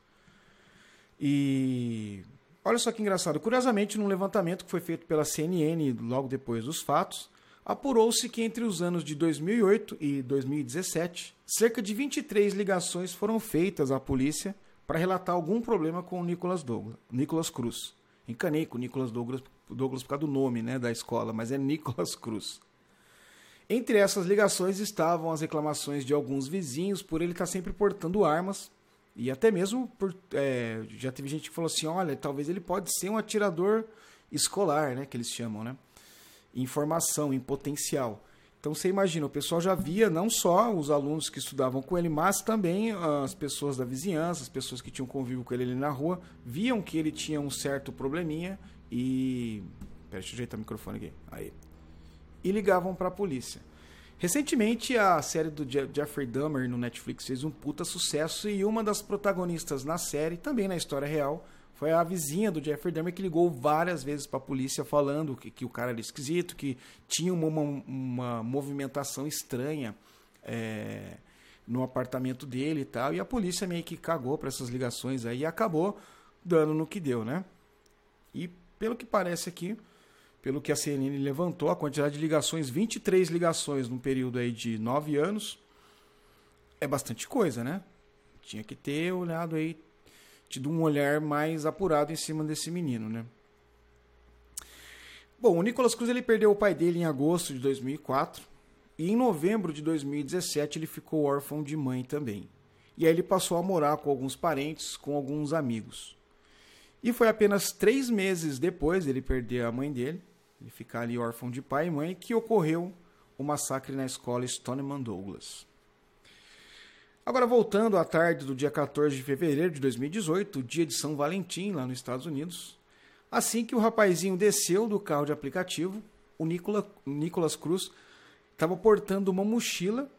e 1.20 2.24
Olha 2.64 2.78
só 2.78 2.92
que 2.92 3.00
engraçado. 3.00 3.40
Curiosamente, 3.40 3.98
num 3.98 4.06
levantamento 4.06 4.64
que 4.64 4.70
foi 4.70 4.80
feito 4.80 5.06
pela 5.06 5.24
CNN 5.24 5.92
logo 6.00 6.28
depois 6.28 6.64
dos 6.64 6.82
fatos, 6.82 7.30
apurou-se 7.64 8.28
que 8.28 8.42
entre 8.42 8.64
os 8.64 8.82
anos 8.82 9.02
de 9.02 9.14
2008 9.14 9.96
e 10.00 10.22
2017, 10.22 11.34
cerca 11.46 11.80
de 11.80 11.94
23 11.94 12.52
ligações 12.52 13.14
foram 13.14 13.40
feitas 13.40 13.90
à 13.90 13.98
polícia 13.98 14.54
para 14.86 14.98
relatar 14.98 15.34
algum 15.34 15.60
problema 15.60 16.02
com 16.02 16.20
o 16.20 16.24
Nicolas 16.24 16.62
Douglas, 16.62 16.96
Nicolas 17.10 17.48
Cruz. 17.48 17.94
Encanei 18.28 18.66
com 18.66 18.76
o 18.76 18.80
Nicolas 18.80 19.10
Douglas, 19.10 19.42
Douglas 19.68 20.02
por 20.02 20.10
causa 20.10 20.26
do 20.26 20.30
nome 20.30 20.62
né, 20.62 20.78
da 20.78 20.90
escola, 20.90 21.32
mas 21.32 21.50
é 21.50 21.58
Nicolas 21.58 22.14
Cruz. 22.14 22.60
Entre 23.68 23.98
essas 23.98 24.26
ligações 24.26 24.80
estavam 24.80 25.30
as 25.30 25.40
reclamações 25.40 26.04
de 26.04 26.12
alguns 26.12 26.48
vizinhos 26.48 27.02
por 27.02 27.22
ele 27.22 27.32
estar 27.32 27.46
sempre 27.46 27.72
portando 27.72 28.24
armas 28.24 28.70
e 29.14 29.30
até 29.30 29.50
mesmo 29.50 29.88
por 29.98 30.14
é, 30.32 30.82
já 30.90 31.10
teve 31.10 31.28
gente 31.28 31.48
que 31.48 31.54
falou 31.54 31.66
assim, 31.66 31.86
olha, 31.86 32.16
talvez 32.16 32.48
ele 32.48 32.60
pode 32.60 32.90
ser 32.98 33.10
um 33.10 33.16
atirador 33.16 33.84
escolar, 34.30 34.94
né, 34.94 35.06
que 35.06 35.16
eles 35.16 35.28
chamam, 35.28 35.64
né? 35.64 35.76
Informação, 36.54 37.32
em 37.32 37.40
potencial. 37.40 38.24
Então 38.60 38.74
você 38.74 38.88
imagina, 38.88 39.24
o 39.24 39.30
pessoal 39.30 39.58
já 39.58 39.74
via 39.74 40.10
não 40.10 40.28
só 40.28 40.70
os 40.70 40.90
alunos 40.90 41.30
que 41.30 41.38
estudavam 41.38 41.80
com 41.80 41.96
ele, 41.96 42.10
mas 42.10 42.42
também 42.42 42.92
as 42.92 43.34
pessoas 43.34 43.78
da 43.78 43.86
vizinhança, 43.86 44.42
as 44.42 44.50
pessoas 44.50 44.82
que 44.82 44.90
tinham 44.90 45.06
convívio 45.06 45.42
com 45.42 45.54
ele 45.54 45.62
ali 45.62 45.74
na 45.74 45.88
rua, 45.88 46.20
viam 46.44 46.82
que 46.82 46.98
ele 46.98 47.10
tinha 47.10 47.40
um 47.40 47.50
certo 47.50 47.90
probleminha 47.90 48.58
e. 48.92 49.62
Pera, 50.10 50.20
deixa 50.20 50.34
eu 50.34 50.36
ajeitar 50.36 50.58
o 50.58 50.60
microfone 50.60 50.98
aqui. 50.98 51.12
Aí. 51.30 51.52
E 52.44 52.52
ligavam 52.52 52.94
para 52.94 53.08
a 53.08 53.10
polícia. 53.10 53.62
Recentemente, 54.20 54.98
a 54.98 55.22
série 55.22 55.48
do 55.48 55.66
Jeffrey 55.66 56.26
Dahmer 56.26 56.68
no 56.68 56.76
Netflix 56.76 57.26
fez 57.26 57.42
um 57.42 57.50
puta 57.50 57.86
sucesso 57.86 58.50
e 58.50 58.62
uma 58.66 58.84
das 58.84 59.00
protagonistas 59.00 59.82
na 59.82 59.96
série, 59.96 60.36
também 60.36 60.68
na 60.68 60.76
história 60.76 61.08
real, 61.08 61.48
foi 61.72 61.90
a 61.90 62.04
vizinha 62.04 62.50
do 62.50 62.62
Jeffrey 62.62 62.92
Dahmer 62.92 63.14
que 63.14 63.22
ligou 63.22 63.50
várias 63.50 64.04
vezes 64.04 64.26
para 64.26 64.36
a 64.36 64.42
polícia 64.42 64.84
falando 64.84 65.34
que, 65.34 65.50
que, 65.50 65.64
o 65.64 65.70
cara 65.70 65.92
era 65.92 66.00
esquisito, 66.00 66.54
que 66.54 66.76
tinha 67.08 67.32
uma, 67.32 67.46
uma, 67.46 68.42
movimentação 68.42 69.26
estranha 69.26 69.96
é, 70.42 71.16
no 71.66 71.82
apartamento 71.82 72.44
dele 72.44 72.82
e 72.82 72.84
tal. 72.84 73.14
E 73.14 73.20
a 73.20 73.24
polícia 73.24 73.66
meio 73.66 73.82
que 73.82 73.96
cagou 73.96 74.36
para 74.36 74.48
essas 74.48 74.68
ligações 74.68 75.24
aí 75.24 75.38
e 75.38 75.46
acabou 75.46 75.98
dando 76.44 76.74
no 76.74 76.86
que 76.86 77.00
deu, 77.00 77.24
né? 77.24 77.42
E 78.34 78.48
pelo 78.78 78.94
que 78.94 79.06
parece 79.06 79.48
aqui, 79.48 79.78
pelo 80.42 80.60
que 80.60 80.72
a 80.72 80.76
CNN 80.76 81.18
levantou, 81.18 81.70
a 81.70 81.76
quantidade 81.76 82.14
de 82.14 82.20
ligações, 82.20 82.68
23 82.68 83.28
ligações 83.28 83.88
num 83.88 83.98
período 83.98 84.38
aí 84.38 84.50
de 84.50 84.78
9 84.78 85.16
anos, 85.16 85.58
é 86.80 86.86
bastante 86.86 87.28
coisa, 87.28 87.62
né? 87.62 87.82
Tinha 88.42 88.64
que 88.64 88.74
ter 88.74 89.12
olhado 89.12 89.56
aí 89.56 89.78
tido 90.48 90.68
um 90.68 90.82
olhar 90.82 91.20
mais 91.20 91.64
apurado 91.64 92.12
em 92.12 92.16
cima 92.16 92.42
desse 92.42 92.70
menino, 92.70 93.08
né? 93.08 93.24
Bom, 95.38 95.56
o 95.56 95.62
Nicolas 95.62 95.94
Cruz 95.94 96.10
ele 96.10 96.20
perdeu 96.20 96.50
o 96.50 96.56
pai 96.56 96.74
dele 96.74 96.98
em 96.98 97.04
agosto 97.04 97.54
de 97.54 97.60
2004 97.60 98.42
e 98.98 99.10
em 99.10 99.16
novembro 99.16 99.72
de 99.72 99.80
2017 99.80 100.78
ele 100.78 100.86
ficou 100.86 101.24
órfão 101.24 101.62
de 101.62 101.76
mãe 101.76 102.02
também. 102.02 102.48
E 102.98 103.06
aí 103.06 103.12
ele 103.12 103.22
passou 103.22 103.56
a 103.56 103.62
morar 103.62 103.96
com 103.98 104.10
alguns 104.10 104.36
parentes, 104.36 104.96
com 104.96 105.14
alguns 105.14 105.52
amigos. 105.52 106.16
E 107.02 107.12
foi 107.12 107.28
apenas 107.28 107.72
três 107.72 108.10
meses 108.10 108.58
depois 108.58 109.06
ele 109.06 109.22
perder 109.22 109.64
a 109.64 109.72
mãe 109.72 109.90
dele, 109.90 110.20
ele 110.60 110.70
ficar 110.70 111.00
ali 111.00 111.16
órfão 111.18 111.50
de 111.50 111.62
pai 111.62 111.86
e 111.86 111.90
mãe, 111.90 112.14
que 112.14 112.34
ocorreu 112.34 112.92
o 113.38 113.42
massacre 113.42 113.94
na 113.94 114.04
escola 114.04 114.46
Stoneman 114.46 115.00
Douglas. 115.00 115.66
Agora, 117.24 117.46
voltando 117.46 117.96
à 117.96 118.04
tarde 118.04 118.44
do 118.44 118.54
dia 118.54 118.70
14 118.70 119.16
de 119.16 119.22
fevereiro 119.22 119.70
de 119.70 119.80
2018, 119.80 120.62
dia 120.62 120.84
de 120.84 120.94
São 120.94 121.16
Valentim, 121.16 121.72
lá 121.72 121.86
nos 121.86 121.98
Estados 121.98 122.26
Unidos, 122.26 122.78
assim 123.30 123.64
que 123.64 123.74
o 123.74 123.78
rapazinho 123.78 124.36
desceu 124.36 124.88
do 124.88 124.98
carro 124.98 125.26
de 125.26 125.32
aplicativo, 125.32 126.02
o 126.38 126.44
Nicola, 126.44 126.90
Nicolas 127.06 127.54
Cruz 127.54 127.90
estava 128.52 128.76
portando 128.76 129.30
uma 129.30 129.44
mochila 129.44 130.10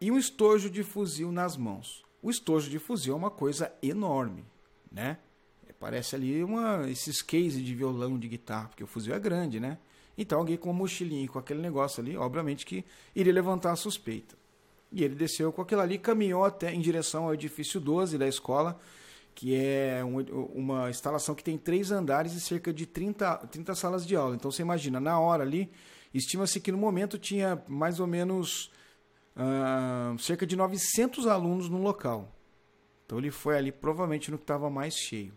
e 0.00 0.10
um 0.10 0.18
estojo 0.18 0.70
de 0.70 0.82
fuzil 0.82 1.30
nas 1.30 1.56
mãos. 1.56 2.04
O 2.22 2.30
estojo 2.30 2.70
de 2.70 2.78
fuzil 2.78 3.14
é 3.14 3.16
uma 3.16 3.30
coisa 3.30 3.72
enorme, 3.82 4.44
né? 4.90 5.18
Parece 5.78 6.16
ali 6.16 6.42
uma, 6.42 6.88
esses 6.88 7.20
cases 7.20 7.62
de 7.62 7.74
violão, 7.74 8.18
de 8.18 8.28
guitarra, 8.28 8.68
porque 8.68 8.82
o 8.82 8.86
fuzil 8.86 9.14
é 9.14 9.18
grande, 9.18 9.60
né? 9.60 9.78
Então 10.16 10.38
alguém 10.38 10.56
com 10.56 10.70
uma 10.70 10.78
mochilinha, 10.78 11.28
com 11.28 11.38
aquele 11.38 11.60
negócio 11.60 12.02
ali, 12.02 12.16
obviamente 12.16 12.64
que 12.64 12.84
iria 13.14 13.32
levantar 13.32 13.72
a 13.72 13.76
suspeita. 13.76 14.34
E 14.90 15.04
ele 15.04 15.14
desceu 15.14 15.52
com 15.52 15.60
aquilo 15.60 15.80
ali, 15.82 15.98
caminhou 15.98 16.44
até 16.44 16.72
em 16.72 16.80
direção 16.80 17.24
ao 17.24 17.34
edifício 17.34 17.78
12 17.78 18.16
da 18.16 18.26
escola, 18.26 18.80
que 19.34 19.54
é 19.54 20.02
um, 20.02 20.20
uma 20.54 20.88
instalação 20.88 21.34
que 21.34 21.44
tem 21.44 21.58
três 21.58 21.90
andares 21.90 22.32
e 22.32 22.40
cerca 22.40 22.72
de 22.72 22.86
30, 22.86 23.36
30 23.48 23.74
salas 23.74 24.06
de 24.06 24.16
aula. 24.16 24.34
Então 24.34 24.50
você 24.50 24.62
imagina, 24.62 24.98
na 24.98 25.20
hora 25.20 25.42
ali, 25.42 25.70
estima-se 26.14 26.58
que 26.60 26.72
no 26.72 26.78
momento 26.78 27.18
tinha 27.18 27.62
mais 27.68 28.00
ou 28.00 28.06
menos 28.06 28.70
uh, 29.36 30.18
cerca 30.18 30.46
de 30.46 30.56
900 30.56 31.26
alunos 31.26 31.68
no 31.68 31.82
local. 31.82 32.32
Então 33.04 33.18
ele 33.18 33.30
foi 33.30 33.58
ali 33.58 33.70
provavelmente 33.70 34.30
no 34.30 34.38
que 34.38 34.44
estava 34.44 34.70
mais 34.70 34.94
cheio. 34.94 35.34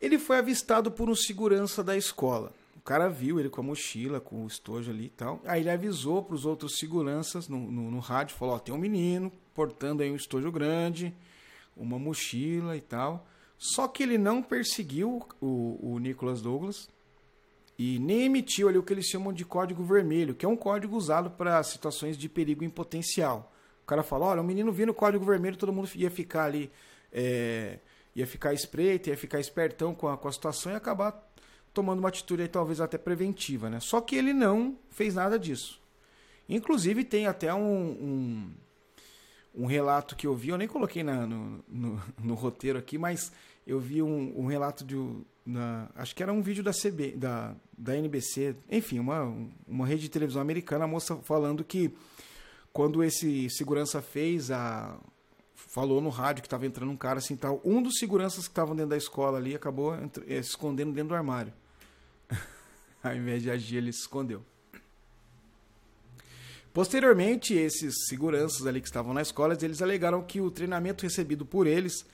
Ele 0.00 0.18
foi 0.18 0.38
avistado 0.38 0.90
por 0.90 1.10
um 1.10 1.14
segurança 1.14 1.84
da 1.84 1.96
escola. 1.96 2.52
O 2.76 2.80
cara 2.80 3.08
viu 3.08 3.38
ele 3.38 3.50
com 3.50 3.60
a 3.60 3.64
mochila, 3.64 4.20
com 4.20 4.44
o 4.44 4.46
estojo 4.46 4.90
ali 4.90 5.06
e 5.06 5.10
tal. 5.10 5.40
Aí 5.44 5.60
ele 5.60 5.70
avisou 5.70 6.22
para 6.22 6.34
os 6.34 6.46
outros 6.46 6.78
seguranças 6.78 7.46
no, 7.46 7.58
no, 7.70 7.90
no 7.90 7.98
rádio, 7.98 8.36
falou, 8.36 8.54
ó, 8.54 8.58
tem 8.58 8.74
um 8.74 8.78
menino 8.78 9.30
portando 9.54 10.02
aí 10.02 10.10
um 10.10 10.16
estojo 10.16 10.50
grande, 10.50 11.14
uma 11.76 11.98
mochila 11.98 12.76
e 12.76 12.80
tal. 12.80 13.26
Só 13.58 13.86
que 13.86 14.02
ele 14.02 14.16
não 14.16 14.42
perseguiu 14.42 15.22
o, 15.38 15.78
o 15.82 15.98
Nicholas 15.98 16.40
Douglas 16.40 16.88
e 17.78 17.98
nem 17.98 18.22
emitiu 18.22 18.68
ali 18.68 18.78
o 18.78 18.82
que 18.82 18.94
eles 18.94 19.06
chamam 19.06 19.32
de 19.32 19.44
código 19.44 19.84
vermelho, 19.84 20.34
que 20.34 20.46
é 20.46 20.48
um 20.48 20.56
código 20.56 20.96
usado 20.96 21.30
para 21.30 21.62
situações 21.62 22.16
de 22.16 22.28
perigo 22.28 22.64
em 22.64 22.70
potencial. 22.70 23.52
O 23.82 23.86
cara 23.86 24.02
falou, 24.02 24.28
olha, 24.28 24.40
o 24.40 24.44
menino 24.44 24.72
vindo 24.72 24.94
código 24.94 25.24
vermelho, 25.24 25.58
todo 25.58 25.72
mundo 25.72 25.90
ia 25.94 26.10
ficar 26.10 26.44
ali, 26.44 26.70
é, 27.12 27.78
ia 28.14 28.26
ficar 28.26 28.52
espreito, 28.52 29.08
ia 29.08 29.16
ficar 29.16 29.40
espertão 29.40 29.94
com 29.94 30.08
a, 30.08 30.16
com 30.16 30.28
a 30.28 30.32
situação 30.32 30.72
e 30.72 30.74
acabar 30.74 31.30
tomando 31.72 32.00
uma 32.00 32.08
atitude 32.08 32.42
aí, 32.42 32.48
talvez 32.48 32.80
até 32.80 32.98
preventiva, 32.98 33.70
né? 33.70 33.78
Só 33.80 34.00
que 34.00 34.16
ele 34.16 34.32
não 34.32 34.76
fez 34.90 35.14
nada 35.14 35.38
disso. 35.38 35.80
Inclusive 36.48 37.04
tem 37.04 37.26
até 37.26 37.54
um, 37.54 37.60
um, 37.62 38.50
um 39.54 39.66
relato 39.66 40.16
que 40.16 40.26
eu 40.26 40.34
vi, 40.34 40.48
eu 40.48 40.58
nem 40.58 40.66
coloquei 40.66 41.02
na, 41.02 41.26
no, 41.26 41.64
no, 41.68 42.02
no, 42.22 42.34
roteiro 42.34 42.78
aqui, 42.78 42.98
mas 42.98 43.30
eu 43.66 43.78
vi 43.78 44.02
um, 44.02 44.40
um 44.40 44.46
relato 44.46 44.84
de. 44.84 44.96
Na, 45.46 45.88
acho 45.94 46.14
que 46.14 46.22
era 46.22 46.32
um 46.32 46.42
vídeo 46.42 46.62
da 46.62 46.72
CB, 46.72 47.12
da, 47.12 47.54
da 47.76 47.96
NBC, 47.96 48.56
enfim, 48.68 48.98
uma, 48.98 49.34
uma 49.66 49.86
rede 49.86 50.02
de 50.02 50.10
televisão 50.10 50.42
americana, 50.42 50.84
a 50.84 50.88
moça 50.88 51.16
falando 51.16 51.64
que 51.64 51.94
quando 52.72 53.02
esse 53.02 53.48
segurança 53.50 54.02
fez 54.02 54.50
a. 54.50 54.98
Falou 55.70 56.00
no 56.00 56.08
rádio 56.08 56.42
que 56.42 56.48
estava 56.48 56.66
entrando 56.66 56.90
um 56.90 56.96
cara 56.96 57.20
assim 57.20 57.36
tal. 57.36 57.60
Um 57.64 57.80
dos 57.80 57.96
seguranças 57.96 58.48
que 58.48 58.50
estavam 58.50 58.74
dentro 58.74 58.90
da 58.90 58.96
escola 58.96 59.38
ali 59.38 59.54
acabou 59.54 59.94
se 60.12 60.32
escondendo 60.32 60.92
dentro 60.92 61.10
do 61.10 61.14
armário. 61.14 61.52
Ao 63.00 63.14
invés 63.14 63.40
de 63.40 63.52
agir, 63.52 63.76
ele 63.76 63.92
se 63.92 64.00
escondeu. 64.00 64.44
Posteriormente, 66.72 67.54
esses 67.54 68.08
seguranças 68.08 68.66
ali 68.66 68.80
que 68.80 68.88
estavam 68.88 69.14
na 69.14 69.22
escola, 69.22 69.56
eles 69.62 69.80
alegaram 69.80 70.24
que 70.24 70.40
o 70.40 70.50
treinamento 70.50 71.04
recebido 71.04 71.46
por 71.46 71.68
eles 71.68 72.04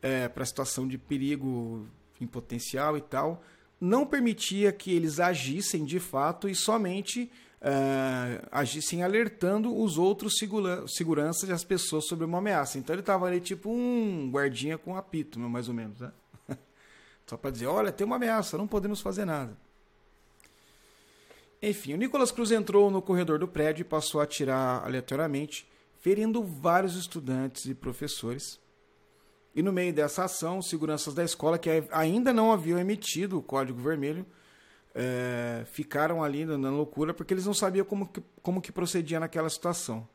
é, 0.00 0.28
para 0.28 0.44
a 0.44 0.46
situação 0.46 0.86
de 0.86 0.96
perigo 0.96 1.84
em 2.20 2.26
potencial 2.28 2.96
e 2.96 3.00
tal, 3.00 3.42
não 3.80 4.06
permitia 4.06 4.70
que 4.70 4.94
eles 4.94 5.18
agissem 5.18 5.84
de 5.84 5.98
fato 5.98 6.48
e 6.48 6.54
somente 6.54 7.28
é, 7.64 8.42
agissem 8.50 9.04
alertando 9.04 9.74
os 9.74 9.96
outros 9.96 10.36
segura 10.36 10.84
seguranças 10.88 11.48
e 11.48 11.52
as 11.52 11.62
pessoas 11.62 12.06
sobre 12.06 12.24
uma 12.24 12.38
ameaça. 12.38 12.76
Então 12.76 12.92
ele 12.92 13.00
estava 13.00 13.26
ali 13.26 13.40
tipo 13.40 13.70
um 13.70 14.28
guardinha 14.30 14.76
com 14.76 14.96
apito, 14.96 15.38
mais 15.38 15.68
ou 15.68 15.74
menos, 15.74 16.00
né? 16.00 16.12
Só 17.24 17.36
para 17.36 17.52
dizer, 17.52 17.66
olha, 17.66 17.92
tem 17.92 18.04
uma 18.04 18.16
ameaça, 18.16 18.58
não 18.58 18.66
podemos 18.66 19.00
fazer 19.00 19.24
nada. 19.24 19.56
Enfim, 21.62 21.94
o 21.94 21.96
Nicolas 21.96 22.32
Cruz 22.32 22.50
entrou 22.50 22.90
no 22.90 23.00
corredor 23.00 23.38
do 23.38 23.46
prédio 23.46 23.82
e 23.82 23.84
passou 23.84 24.20
a 24.20 24.24
atirar 24.24 24.84
aleatoriamente, 24.84 25.64
ferindo 26.00 26.42
vários 26.42 26.96
estudantes 26.96 27.66
e 27.66 27.74
professores. 27.74 28.58
E 29.54 29.62
no 29.62 29.72
meio 29.72 29.92
dessa 29.92 30.24
ação, 30.24 30.60
seguranças 30.60 31.14
da 31.14 31.22
escola, 31.22 31.58
que 31.58 31.70
ainda 31.92 32.32
não 32.32 32.50
haviam 32.50 32.80
emitido 32.80 33.38
o 33.38 33.42
código 33.42 33.80
vermelho, 33.80 34.26
é, 34.94 35.64
ficaram 35.66 36.22
ali 36.22 36.44
na 36.44 36.70
loucura 36.70 37.14
porque 37.14 37.32
eles 37.32 37.46
não 37.46 37.54
sabiam 37.54 37.84
como 37.84 38.06
que, 38.06 38.22
como 38.42 38.60
que 38.60 38.72
procedia 38.72 39.18
naquela 39.18 39.48
situação. 39.48 40.06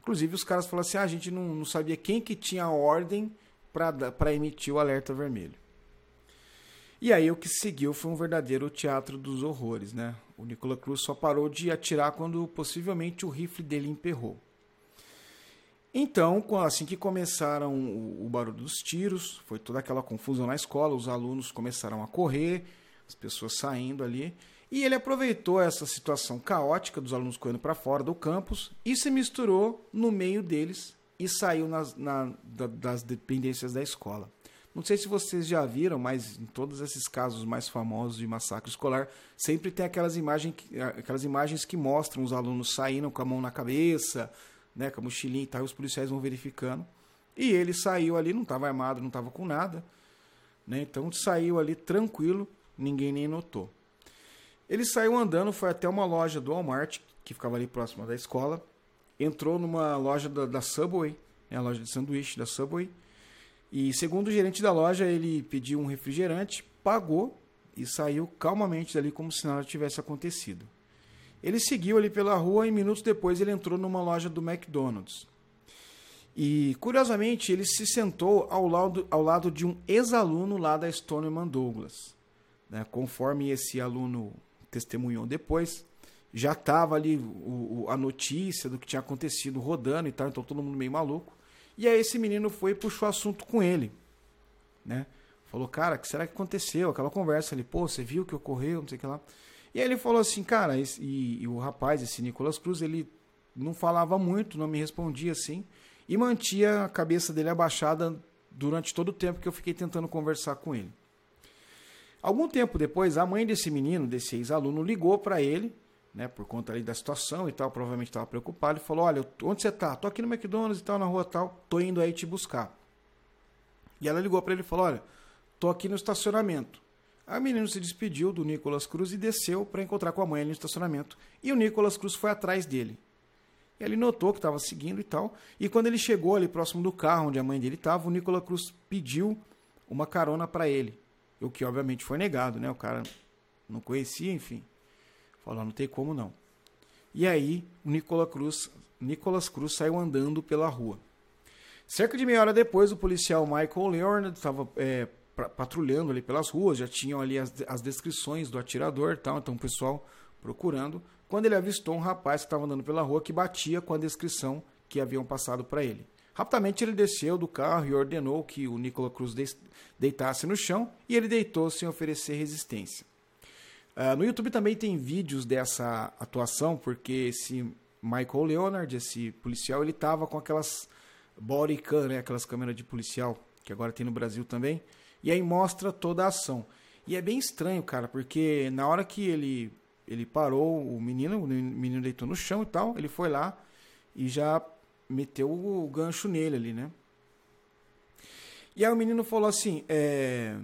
Inclusive, 0.00 0.34
os 0.34 0.44
caras 0.44 0.66
falaram 0.66 0.86
assim: 0.86 0.98
ah, 0.98 1.02
a 1.02 1.06
gente 1.06 1.30
não, 1.30 1.54
não 1.54 1.64
sabia 1.64 1.96
quem 1.96 2.20
que 2.20 2.34
tinha 2.34 2.64
a 2.64 2.70
ordem 2.70 3.34
para 3.72 4.34
emitir 4.34 4.72
o 4.74 4.78
alerta 4.78 5.14
vermelho. 5.14 5.54
E 7.00 7.12
aí 7.12 7.30
o 7.30 7.36
que 7.36 7.48
seguiu 7.48 7.92
foi 7.92 8.10
um 8.10 8.16
verdadeiro 8.16 8.70
teatro 8.70 9.18
dos 9.18 9.42
horrores, 9.42 9.92
né? 9.92 10.14
O 10.38 10.44
Nicolas 10.44 10.78
Cruz 10.78 11.02
só 11.02 11.14
parou 11.14 11.48
de 11.48 11.70
atirar 11.70 12.12
quando 12.12 12.46
possivelmente 12.48 13.26
o 13.26 13.28
rifle 13.28 13.62
dele 13.62 13.88
emperrou. 13.88 14.40
Então, 15.92 16.44
assim 16.64 16.84
que 16.84 16.96
começaram 16.96 17.72
o 17.72 18.28
barulho 18.28 18.56
dos 18.56 18.72
tiros, 18.74 19.40
foi 19.46 19.60
toda 19.60 19.78
aquela 19.78 20.02
confusão 20.02 20.46
na 20.46 20.54
escola, 20.54 20.94
os 20.94 21.06
alunos 21.06 21.52
começaram 21.52 22.02
a 22.02 22.08
correr, 22.08 22.64
as 23.08 23.14
pessoas 23.14 23.56
saindo 23.58 24.02
ali, 24.02 24.36
E 24.74 24.82
ele 24.82 24.96
aproveitou 24.96 25.60
essa 25.60 25.86
situação 25.86 26.36
caótica 26.36 27.00
dos 27.00 27.12
alunos 27.12 27.36
correndo 27.36 27.60
para 27.60 27.76
fora 27.76 28.02
do 28.02 28.12
campus 28.12 28.72
e 28.84 28.96
se 28.96 29.08
misturou 29.08 29.88
no 29.92 30.10
meio 30.10 30.42
deles 30.42 30.96
e 31.16 31.28
saiu 31.28 31.68
nas, 31.68 31.94
na, 31.94 32.32
da, 32.42 32.66
das 32.66 33.04
dependências 33.04 33.74
da 33.74 33.80
escola. 33.80 34.28
Não 34.74 34.84
sei 34.84 34.96
se 34.96 35.06
vocês 35.06 35.46
já 35.46 35.64
viram, 35.64 35.96
mas 35.96 36.36
em 36.36 36.46
todos 36.46 36.80
esses 36.80 37.06
casos 37.06 37.44
mais 37.44 37.68
famosos 37.68 38.16
de 38.16 38.26
massacre 38.26 38.68
escolar, 38.68 39.08
sempre 39.36 39.70
tem 39.70 39.86
aquelas 39.86 40.16
imagens, 40.16 40.52
aquelas 40.98 41.22
imagens 41.22 41.64
que 41.64 41.76
mostram 41.76 42.24
os 42.24 42.32
alunos 42.32 42.74
saindo 42.74 43.08
com 43.12 43.22
a 43.22 43.24
mão 43.24 43.40
na 43.40 43.52
cabeça, 43.52 44.28
né, 44.74 44.90
com 44.90 45.00
a 45.00 45.04
mochilinha 45.04 45.44
e 45.44 45.46
tal, 45.46 45.60
e 45.60 45.64
os 45.64 45.72
policiais 45.72 46.10
vão 46.10 46.18
verificando. 46.18 46.84
E 47.36 47.52
ele 47.52 47.72
saiu 47.72 48.16
ali, 48.16 48.32
não 48.32 48.42
estava 48.42 48.66
armado, 48.66 49.00
não 49.00 49.06
estava 49.06 49.30
com 49.30 49.46
nada. 49.46 49.84
Né, 50.66 50.82
então 50.82 51.12
saiu 51.12 51.60
ali 51.60 51.76
tranquilo, 51.76 52.48
ninguém 52.76 53.12
nem 53.12 53.28
notou. 53.28 53.70
Ele 54.68 54.84
saiu 54.84 55.16
andando, 55.16 55.52
foi 55.52 55.70
até 55.70 55.88
uma 55.88 56.04
loja 56.04 56.40
do 56.40 56.52
Walmart, 56.52 56.98
que 57.24 57.34
ficava 57.34 57.56
ali 57.56 57.66
próxima 57.66 58.06
da 58.06 58.14
escola. 58.14 58.64
Entrou 59.18 59.58
numa 59.58 59.96
loja 59.96 60.28
da, 60.28 60.46
da 60.46 60.60
Subway, 60.60 61.16
né, 61.50 61.56
a 61.56 61.60
loja 61.60 61.80
de 61.80 61.90
sanduíche 61.90 62.38
da 62.38 62.46
Subway 62.46 62.90
e 63.76 63.92
segundo 63.92 64.28
o 64.28 64.30
gerente 64.30 64.62
da 64.62 64.70
loja, 64.70 65.04
ele 65.04 65.42
pediu 65.42 65.80
um 65.80 65.86
refrigerante, 65.86 66.64
pagou 66.84 67.36
e 67.76 67.84
saiu 67.84 68.28
calmamente 68.38 68.94
dali 68.94 69.10
como 69.10 69.32
se 69.32 69.44
nada 69.48 69.64
tivesse 69.64 69.98
acontecido. 69.98 70.64
Ele 71.42 71.58
seguiu 71.58 71.98
ali 71.98 72.08
pela 72.08 72.36
rua 72.36 72.68
e 72.68 72.70
minutos 72.70 73.02
depois 73.02 73.40
ele 73.40 73.50
entrou 73.50 73.76
numa 73.76 74.00
loja 74.00 74.28
do 74.28 74.40
McDonald's. 74.40 75.26
E 76.36 76.76
curiosamente 76.78 77.50
ele 77.50 77.64
se 77.64 77.84
sentou 77.84 78.46
ao 78.48 78.68
lado, 78.68 79.08
ao 79.10 79.20
lado 79.20 79.50
de 79.50 79.66
um 79.66 79.76
ex-aluno 79.88 80.56
lá 80.56 80.76
da 80.76 80.88
Stoneman 80.88 81.48
Douglas. 81.48 82.14
Né? 82.68 82.84
Conforme 82.90 83.50
esse 83.50 83.80
aluno 83.80 84.32
testemunhou 84.70 85.26
depois, 85.26 85.84
já 86.32 86.52
estava 86.52 86.96
ali 86.96 87.16
o, 87.16 87.84
o, 87.84 87.86
a 87.88 87.96
notícia 87.96 88.68
do 88.68 88.78
que 88.78 88.86
tinha 88.86 89.00
acontecido 89.00 89.60
rodando 89.60 90.08
e 90.08 90.12
tal, 90.12 90.28
então 90.28 90.42
todo 90.42 90.62
mundo 90.62 90.76
meio 90.76 90.90
maluco. 90.90 91.36
E 91.78 91.86
aí 91.86 92.00
esse 92.00 92.18
menino 92.18 92.50
foi 92.50 92.72
e 92.72 92.74
puxou 92.74 93.08
assunto 93.08 93.44
com 93.44 93.62
ele, 93.62 93.92
né? 94.84 95.06
Falou, 95.46 95.68
cara, 95.68 95.94
o 95.94 95.98
que 96.00 96.08
será 96.08 96.26
que 96.26 96.32
aconteceu? 96.32 96.90
Aquela 96.90 97.10
conversa 97.10 97.54
ali, 97.54 97.62
pô, 97.62 97.86
você 97.86 98.02
viu 98.02 98.24
o 98.24 98.26
que 98.26 98.34
ocorreu, 98.34 98.80
não 98.80 98.88
sei 98.88 98.98
o 98.98 99.00
que 99.00 99.06
lá. 99.06 99.20
E 99.72 99.80
aí 99.80 99.84
ele 99.84 99.96
falou 99.96 100.20
assim, 100.20 100.42
cara, 100.42 100.76
esse, 100.78 101.00
e, 101.00 101.42
e, 101.42 101.48
o 101.48 101.58
rapaz, 101.58 102.02
esse 102.02 102.20
Nicolas 102.22 102.58
Cruz, 102.58 102.82
ele 102.82 103.08
não 103.54 103.72
falava 103.72 104.18
muito, 104.18 104.58
não 104.58 104.66
me 104.66 104.78
respondia 104.78 105.30
assim, 105.30 105.64
e 106.08 106.16
mantinha 106.16 106.84
a 106.84 106.88
cabeça 106.88 107.32
dele 107.32 107.50
abaixada 107.50 108.20
durante 108.50 108.92
todo 108.92 109.10
o 109.10 109.12
tempo 109.12 109.38
que 109.38 109.46
eu 109.46 109.52
fiquei 109.52 109.72
tentando 109.72 110.08
conversar 110.08 110.56
com 110.56 110.74
ele. 110.74 110.92
Algum 112.24 112.48
tempo 112.48 112.78
depois, 112.78 113.18
a 113.18 113.26
mãe 113.26 113.44
desse 113.44 113.70
menino, 113.70 114.06
desse 114.06 114.34
ex-aluno, 114.34 114.82
ligou 114.82 115.18
para 115.18 115.42
ele 115.42 115.76
né, 116.14 116.26
por 116.26 116.46
conta 116.46 116.72
ali 116.72 116.82
da 116.82 116.94
situação 116.94 117.50
e 117.50 117.52
tal, 117.52 117.70
provavelmente 117.70 118.08
estava 118.08 118.26
preocupado, 118.26 118.78
e 118.78 118.82
falou: 118.82 119.04
Olha, 119.04 119.22
onde 119.42 119.60
você 119.60 119.70
tá? 119.70 119.94
Tô 119.94 120.08
aqui 120.08 120.22
no 120.22 120.32
McDonald's 120.32 120.80
e 120.80 120.82
tal, 120.82 120.98
na 120.98 121.04
rua 121.04 121.22
tal, 121.22 121.62
tô 121.68 121.80
indo 121.80 122.00
aí 122.00 122.14
te 122.14 122.24
buscar. 122.24 122.74
E 124.00 124.08
ela 124.08 124.20
ligou 124.20 124.40
para 124.40 124.54
ele 124.54 124.62
e 124.62 124.64
falou: 124.64 124.86
Olha, 124.86 125.02
tô 125.60 125.68
aqui 125.68 125.86
no 125.86 125.96
estacionamento. 125.96 126.80
Aí 127.26 127.38
o 127.38 127.42
menino 127.42 127.68
se 127.68 127.78
despediu 127.78 128.32
do 128.32 128.42
Nicolas 128.42 128.86
Cruz 128.86 129.12
e 129.12 129.18
desceu 129.18 129.66
para 129.66 129.82
encontrar 129.82 130.12
com 130.12 130.22
a 130.22 130.26
mãe 130.26 130.40
ali 130.40 130.48
no 130.48 130.54
estacionamento. 130.54 131.18
E 131.42 131.52
o 131.52 131.56
Nicolas 131.56 131.98
Cruz 131.98 132.14
foi 132.14 132.30
atrás 132.30 132.64
dele. 132.64 132.98
Ele 133.78 133.96
notou 133.96 134.32
que 134.32 134.38
estava 134.38 134.58
seguindo 134.58 134.98
e 134.98 135.04
tal. 135.04 135.34
E 135.60 135.68
quando 135.68 135.88
ele 135.88 135.98
chegou 135.98 136.36
ali 136.36 136.48
próximo 136.48 136.82
do 136.82 136.90
carro 136.90 137.28
onde 137.28 137.38
a 137.38 137.42
mãe 137.42 137.60
dele 137.60 137.74
estava, 137.74 138.08
o 138.08 138.10
Nicolas 138.10 138.44
Cruz 138.44 138.72
pediu 138.88 139.36
uma 139.86 140.06
carona 140.06 140.48
para 140.48 140.66
ele. 140.66 141.03
O 141.46 141.50
que 141.50 141.64
obviamente 141.64 142.04
foi 142.04 142.18
negado, 142.18 142.58
né? 142.58 142.70
O 142.70 142.74
cara 142.74 143.02
não 143.68 143.80
conhecia, 143.80 144.32
enfim. 144.32 144.64
Falou, 145.44 145.64
não 145.64 145.72
tem 145.72 145.86
como 145.86 146.14
não. 146.14 146.32
E 147.12 147.26
aí, 147.26 147.64
o 147.84 147.90
Nicolas 147.90 148.28
Cruz, 148.30 148.70
Nicolas 149.00 149.48
Cruz 149.48 149.74
saiu 149.74 149.98
andando 149.98 150.42
pela 150.42 150.68
rua. 150.68 150.98
Cerca 151.86 152.16
de 152.16 152.24
meia 152.24 152.40
hora 152.40 152.52
depois, 152.52 152.90
o 152.90 152.96
policial 152.96 153.46
Michael 153.46 153.88
Leonard 153.88 154.36
estava 154.36 154.68
é, 154.76 155.06
patrulhando 155.56 156.10
ali 156.10 156.22
pelas 156.22 156.48
ruas, 156.48 156.78
já 156.78 156.88
tinham 156.88 157.20
ali 157.20 157.38
as, 157.38 157.52
as 157.68 157.82
descrições 157.82 158.50
do 158.50 158.58
atirador, 158.58 159.18
tal, 159.18 159.38
então 159.38 159.54
o 159.54 159.58
pessoal 159.58 160.06
procurando, 160.40 161.02
quando 161.28 161.46
ele 161.46 161.54
avistou 161.54 161.94
um 161.94 162.00
rapaz 162.00 162.42
que 162.42 162.46
estava 162.46 162.64
andando 162.64 162.82
pela 162.82 163.02
rua 163.02 163.20
que 163.20 163.32
batia 163.32 163.80
com 163.80 163.94
a 163.94 163.98
descrição 163.98 164.62
que 164.88 165.00
haviam 165.00 165.24
passado 165.24 165.64
para 165.64 165.84
ele. 165.84 166.06
Rapidamente 166.34 166.82
ele 166.82 166.92
desceu 166.92 167.38
do 167.38 167.46
carro 167.46 167.86
e 167.86 167.94
ordenou 167.94 168.42
que 168.42 168.66
o 168.66 168.76
Nicolas 168.76 169.12
Cruz 169.12 169.34
deitasse 169.98 170.46
no 170.46 170.56
chão 170.56 170.92
e 171.08 171.16
ele 171.16 171.28
deitou 171.28 171.70
sem 171.70 171.88
oferecer 171.88 172.34
resistência. 172.34 173.06
Uh, 173.96 174.16
no 174.16 174.24
YouTube 174.24 174.50
também 174.50 174.74
tem 174.74 174.96
vídeos 174.96 175.46
dessa 175.46 176.12
atuação, 176.18 176.76
porque 176.76 177.12
esse 177.30 177.64
Michael 178.02 178.44
Leonard, 178.44 178.96
esse 178.96 179.30
policial, 179.30 179.84
ele 179.84 179.92
tava 179.92 180.26
com 180.26 180.36
aquelas 180.36 180.88
body 181.40 181.76
cam, 181.76 182.08
né, 182.08 182.18
aquelas 182.18 182.44
câmeras 182.44 182.74
de 182.74 182.82
policial, 182.82 183.38
que 183.62 183.72
agora 183.72 183.92
tem 183.92 184.04
no 184.04 184.10
Brasil 184.10 184.44
também, 184.44 184.82
e 185.22 185.30
aí 185.30 185.40
mostra 185.40 185.92
toda 185.92 186.24
a 186.24 186.28
ação. 186.28 186.66
E 187.06 187.14
é 187.14 187.22
bem 187.22 187.38
estranho, 187.38 187.82
cara, 187.82 188.08
porque 188.08 188.68
na 188.72 188.88
hora 188.88 189.04
que 189.04 189.28
ele 189.28 189.72
ele 190.06 190.26
parou 190.26 190.86
o 190.86 191.00
menino, 191.00 191.42
o 191.42 191.46
menino 191.46 192.02
deitou 192.02 192.28
no 192.28 192.36
chão 192.36 192.62
e 192.62 192.66
tal, 192.66 192.98
ele 192.98 193.08
foi 193.08 193.28
lá 193.30 193.56
e 194.14 194.28
já 194.28 194.60
meteu 195.08 195.50
o 195.50 195.88
gancho 195.88 196.28
nele 196.28 196.56
ali, 196.56 196.72
né? 196.72 196.90
E 198.76 198.84
aí 198.84 198.92
o 198.92 198.96
menino 198.96 199.22
falou 199.22 199.48
assim, 199.48 199.84
é, 199.88 200.56